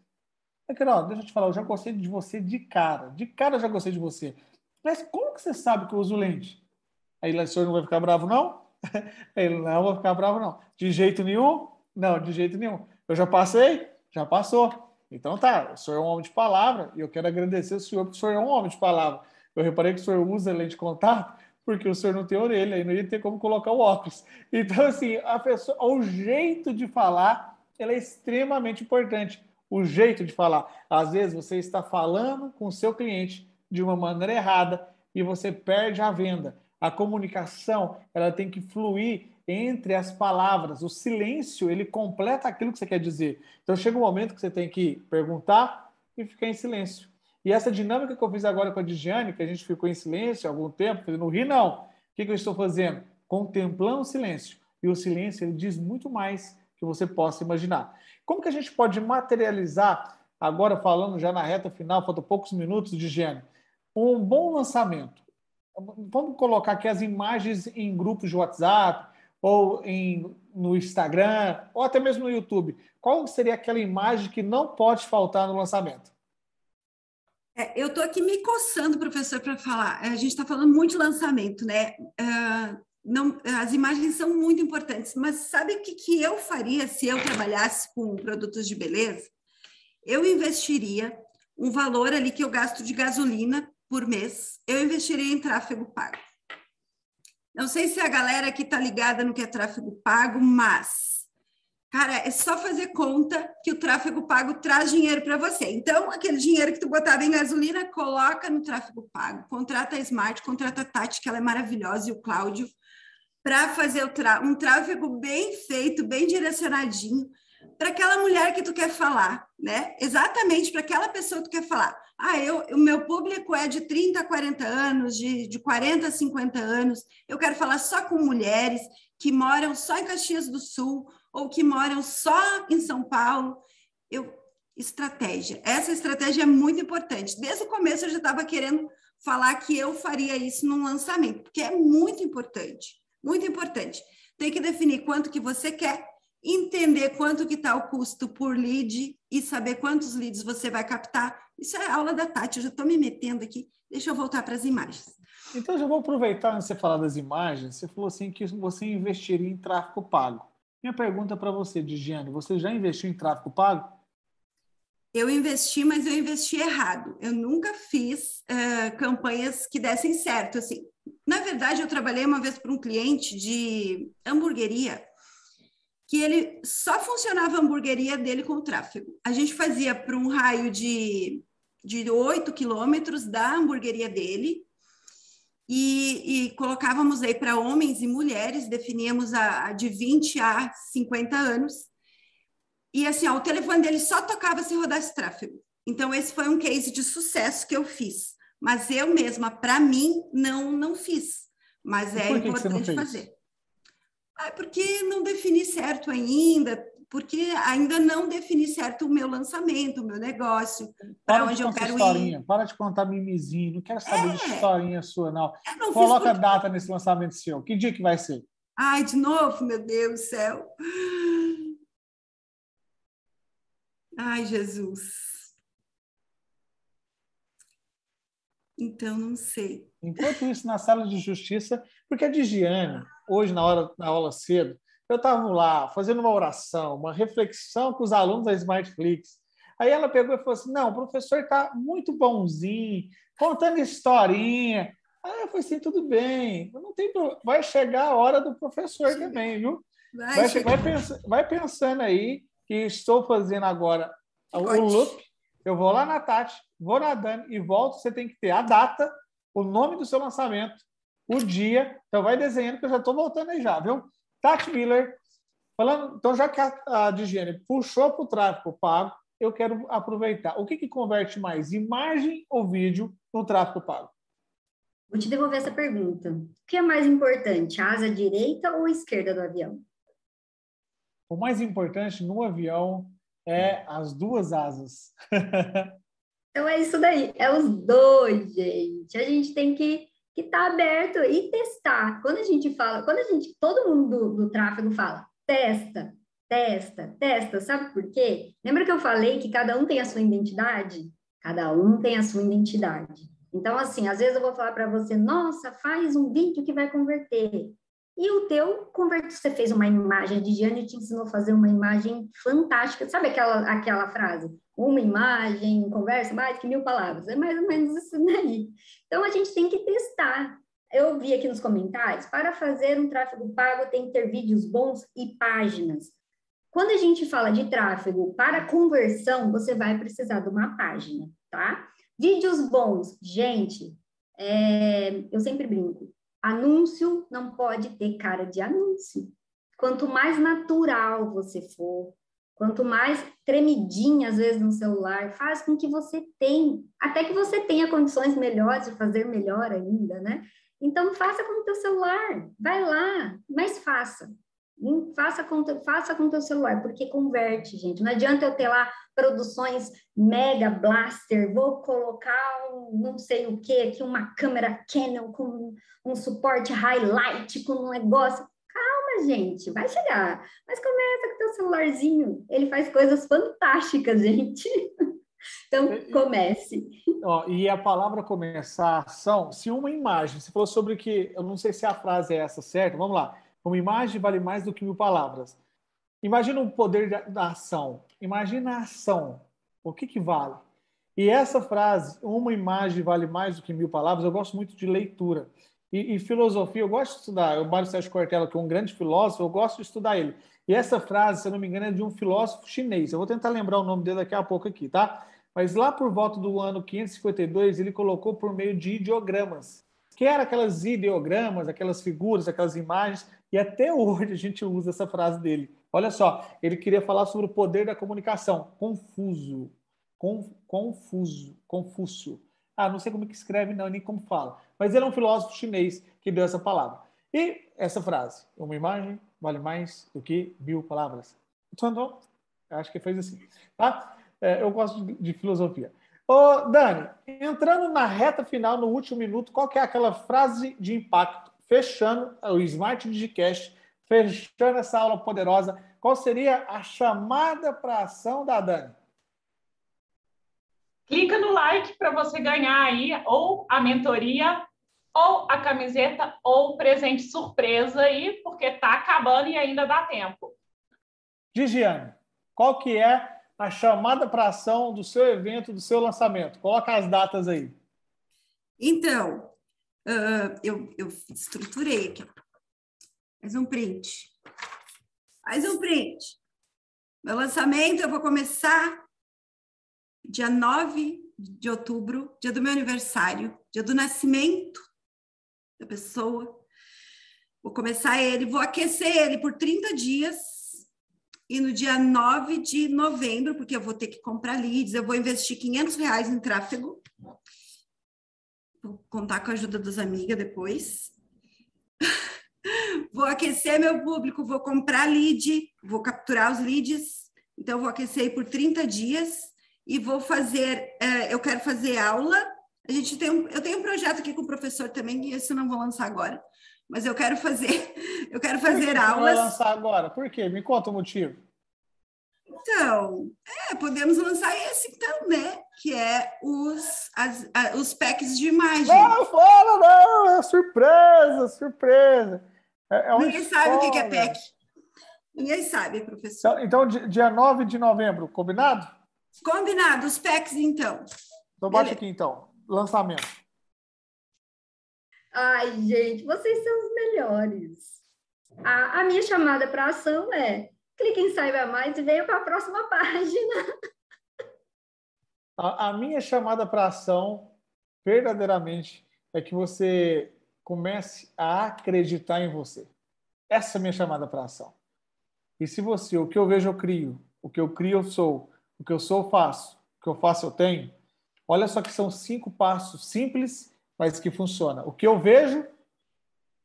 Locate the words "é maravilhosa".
111.38-112.08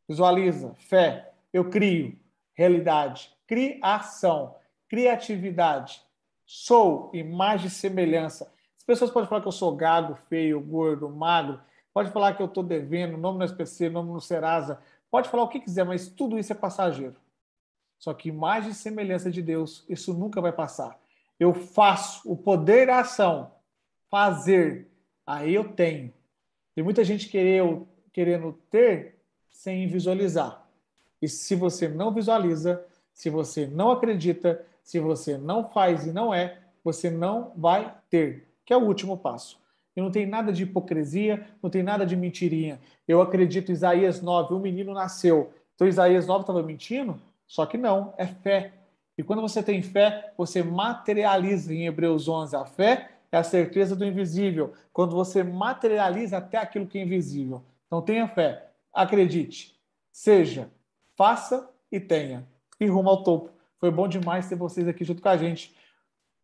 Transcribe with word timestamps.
visualiza, 0.07 0.73
fé. 0.75 1.33
Eu 1.51 1.69
crio, 1.69 2.17
realidade, 2.53 3.31
criação, 3.47 4.55
criatividade. 4.87 6.01
Sou, 6.45 7.09
imagem 7.13 7.67
e 7.67 7.71
semelhança. 7.71 8.53
As 8.77 8.83
pessoas 8.83 9.11
podem 9.11 9.27
falar 9.27 9.41
que 9.41 9.47
eu 9.47 9.51
sou 9.51 9.75
gago, 9.75 10.15
feio, 10.29 10.61
gordo, 10.61 11.09
magro. 11.09 11.59
Pode 11.95 12.11
falar 12.11 12.35
que 12.35 12.43
eu 12.43 12.45
estou 12.45 12.63
devendo, 12.63 13.17
nome 13.17 13.39
no 13.39 13.45
SPC, 13.45 13.89
nome 13.89 14.11
no 14.11 14.21
Serasa. 14.21 14.79
Pode 15.09 15.29
falar 15.29 15.41
o 15.41 15.49
que 15.49 15.59
quiser, 15.59 15.83
mas 15.83 16.07
tudo 16.07 16.37
isso 16.37 16.51
é 16.51 16.55
passageiro. 16.55 17.15
Só 17.97 18.13
que 18.13 18.29
imagem 18.29 18.69
e 18.69 18.75
semelhança 18.75 19.31
de 19.31 19.41
Deus, 19.41 19.83
isso 19.89 20.13
nunca 20.13 20.39
vai 20.39 20.51
passar 20.51 20.99
eu 21.39 21.53
faço, 21.53 22.21
o 22.29 22.35
poder 22.35 22.87
da 22.87 22.99
ação, 22.99 23.51
fazer, 24.09 24.87
aí 25.25 25.53
eu 25.53 25.73
tenho. 25.73 26.13
Tem 26.73 26.83
muita 26.83 27.03
gente 27.03 27.29
querendo, 27.29 27.87
querendo 28.13 28.53
ter 28.69 29.19
sem 29.49 29.87
visualizar. 29.87 30.65
E 31.21 31.27
se 31.27 31.55
você 31.55 31.87
não 31.87 32.13
visualiza, 32.13 32.85
se 33.13 33.29
você 33.29 33.65
não 33.67 33.91
acredita, 33.91 34.65
se 34.83 34.99
você 34.99 35.37
não 35.37 35.69
faz 35.69 36.05
e 36.05 36.11
não 36.11 36.33
é, 36.33 36.59
você 36.83 37.09
não 37.09 37.51
vai 37.55 37.95
ter, 38.09 38.47
que 38.65 38.73
é 38.73 38.77
o 38.77 38.85
último 38.85 39.17
passo. 39.17 39.59
E 39.95 40.01
não 40.01 40.11
tem 40.11 40.25
nada 40.25 40.51
de 40.51 40.63
hipocrisia, 40.63 41.47
não 41.63 41.69
tem 41.69 41.81
nada 41.81 42.05
de 42.05 42.15
mentirinha. 42.15 42.79
Eu 43.07 43.21
acredito 43.21 43.71
Isaías 43.71 44.21
9, 44.21 44.53
o 44.53 44.57
um 44.57 44.59
menino 44.59 44.93
nasceu. 44.93 45.53
Então 45.73 45.87
Isaías 45.87 46.27
9 46.27 46.41
estava 46.41 46.61
mentindo? 46.61 47.19
Só 47.47 47.65
que 47.65 47.77
não, 47.77 48.13
é 48.17 48.25
fé. 48.25 48.73
E 49.17 49.23
quando 49.23 49.41
você 49.41 49.63
tem 49.63 49.81
fé, 49.81 50.33
você 50.37 50.61
materializa 50.61 51.73
em 51.73 51.85
Hebreus 51.85 52.27
11. 52.27 52.55
A 52.55 52.65
fé 52.65 53.11
é 53.31 53.37
a 53.37 53.43
certeza 53.43 53.95
do 53.95 54.05
invisível. 54.05 54.73
Quando 54.91 55.15
você 55.15 55.43
materializa 55.43 56.37
até 56.37 56.57
aquilo 56.57 56.87
que 56.87 56.97
é 56.97 57.03
invisível. 57.03 57.63
Então 57.87 58.01
tenha 58.01 58.27
fé, 58.27 58.71
acredite, 58.93 59.79
seja, 60.11 60.69
faça 61.15 61.69
e 61.89 61.99
tenha. 61.99 62.45
E 62.79 62.87
rumo 62.87 63.09
ao 63.09 63.23
topo. 63.23 63.51
Foi 63.79 63.89
bom 63.89 64.07
demais 64.07 64.49
ter 64.49 64.55
vocês 64.55 64.87
aqui 64.87 65.05
junto 65.05 65.21
com 65.21 65.29
a 65.29 65.37
gente. 65.37 65.73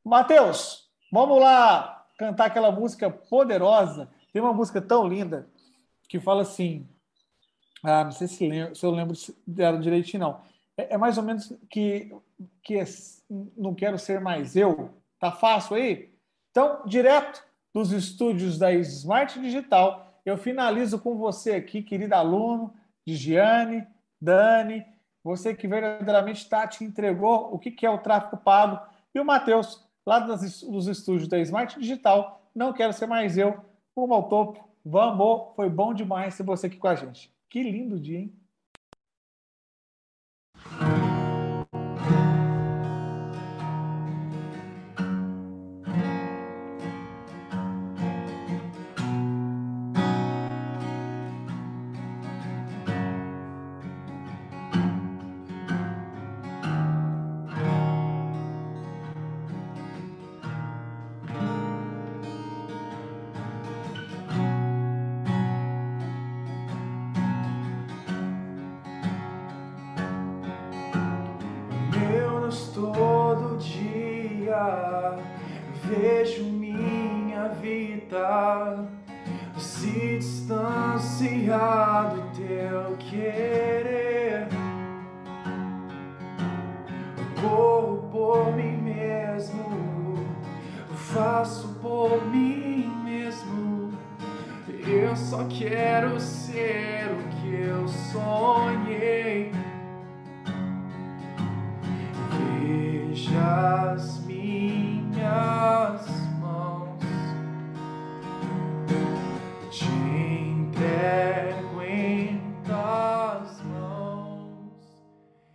Mateus, 0.05 0.89
vamos 1.11 1.41
lá 1.41 2.00
cantar 2.21 2.45
aquela 2.45 2.71
música 2.71 3.09
poderosa. 3.09 4.07
Tem 4.31 4.39
uma 4.39 4.53
música 4.53 4.79
tão 4.79 5.07
linda 5.07 5.49
que 6.07 6.19
fala 6.19 6.43
assim. 6.43 6.87
Ah, 7.83 8.03
não 8.03 8.11
sei 8.11 8.27
se, 8.27 8.47
lembro, 8.47 8.75
se 8.75 8.85
eu 8.85 8.91
lembro 8.91 9.17
dela 9.45 9.79
direitinho, 9.79 10.21
não. 10.21 10.41
É, 10.77 10.93
é 10.93 10.97
mais 10.97 11.17
ou 11.17 11.23
menos 11.23 11.51
que 11.67 12.15
que 12.63 12.77
é, 12.77 12.85
não 13.57 13.73
quero 13.73 13.97
ser 13.97 14.21
mais 14.21 14.55
eu. 14.55 14.93
Tá 15.19 15.31
fácil 15.31 15.75
aí? 15.75 16.13
Então, 16.51 16.83
direto 16.85 17.43
dos 17.73 17.91
estúdios 17.91 18.57
da 18.57 18.71
Smart 18.73 19.39
Digital, 19.39 20.21
eu 20.23 20.37
finalizo 20.37 20.99
com 20.99 21.17
você 21.17 21.53
aqui, 21.53 21.81
querido 21.81 22.13
aluno, 22.13 22.73
Giane, 23.05 23.87
Dani, 24.19 24.85
você 25.23 25.55
que 25.55 25.67
verdadeiramente 25.67 26.47
tá, 26.47 26.67
te 26.67 26.83
entregou 26.83 27.53
o 27.53 27.57
que, 27.57 27.71
que 27.71 27.85
é 27.85 27.89
o 27.89 27.99
tráfego 27.99 28.37
pago, 28.37 28.79
e 29.13 29.19
o 29.19 29.25
Matheus, 29.25 29.83
lá 30.05 30.19
dos, 30.19 30.61
dos 30.63 30.87
estúdios 30.87 31.27
da 31.27 31.39
Smart 31.39 31.79
Digital, 31.79 32.49
não 32.53 32.73
quero 32.73 32.93
ser 32.93 33.07
mais 33.07 33.37
eu, 33.37 33.57
rumo 33.95 34.13
ao 34.13 34.29
topo. 34.29 34.67
Vamos, 34.83 35.55
foi 35.55 35.69
bom 35.69 35.93
demais 35.93 36.35
ter 36.35 36.43
você 36.43 36.67
aqui 36.67 36.77
com 36.77 36.87
a 36.87 36.95
gente. 36.95 37.31
Que 37.49 37.61
lindo 37.63 37.99
dia, 37.99 38.19
hein? 38.19 38.40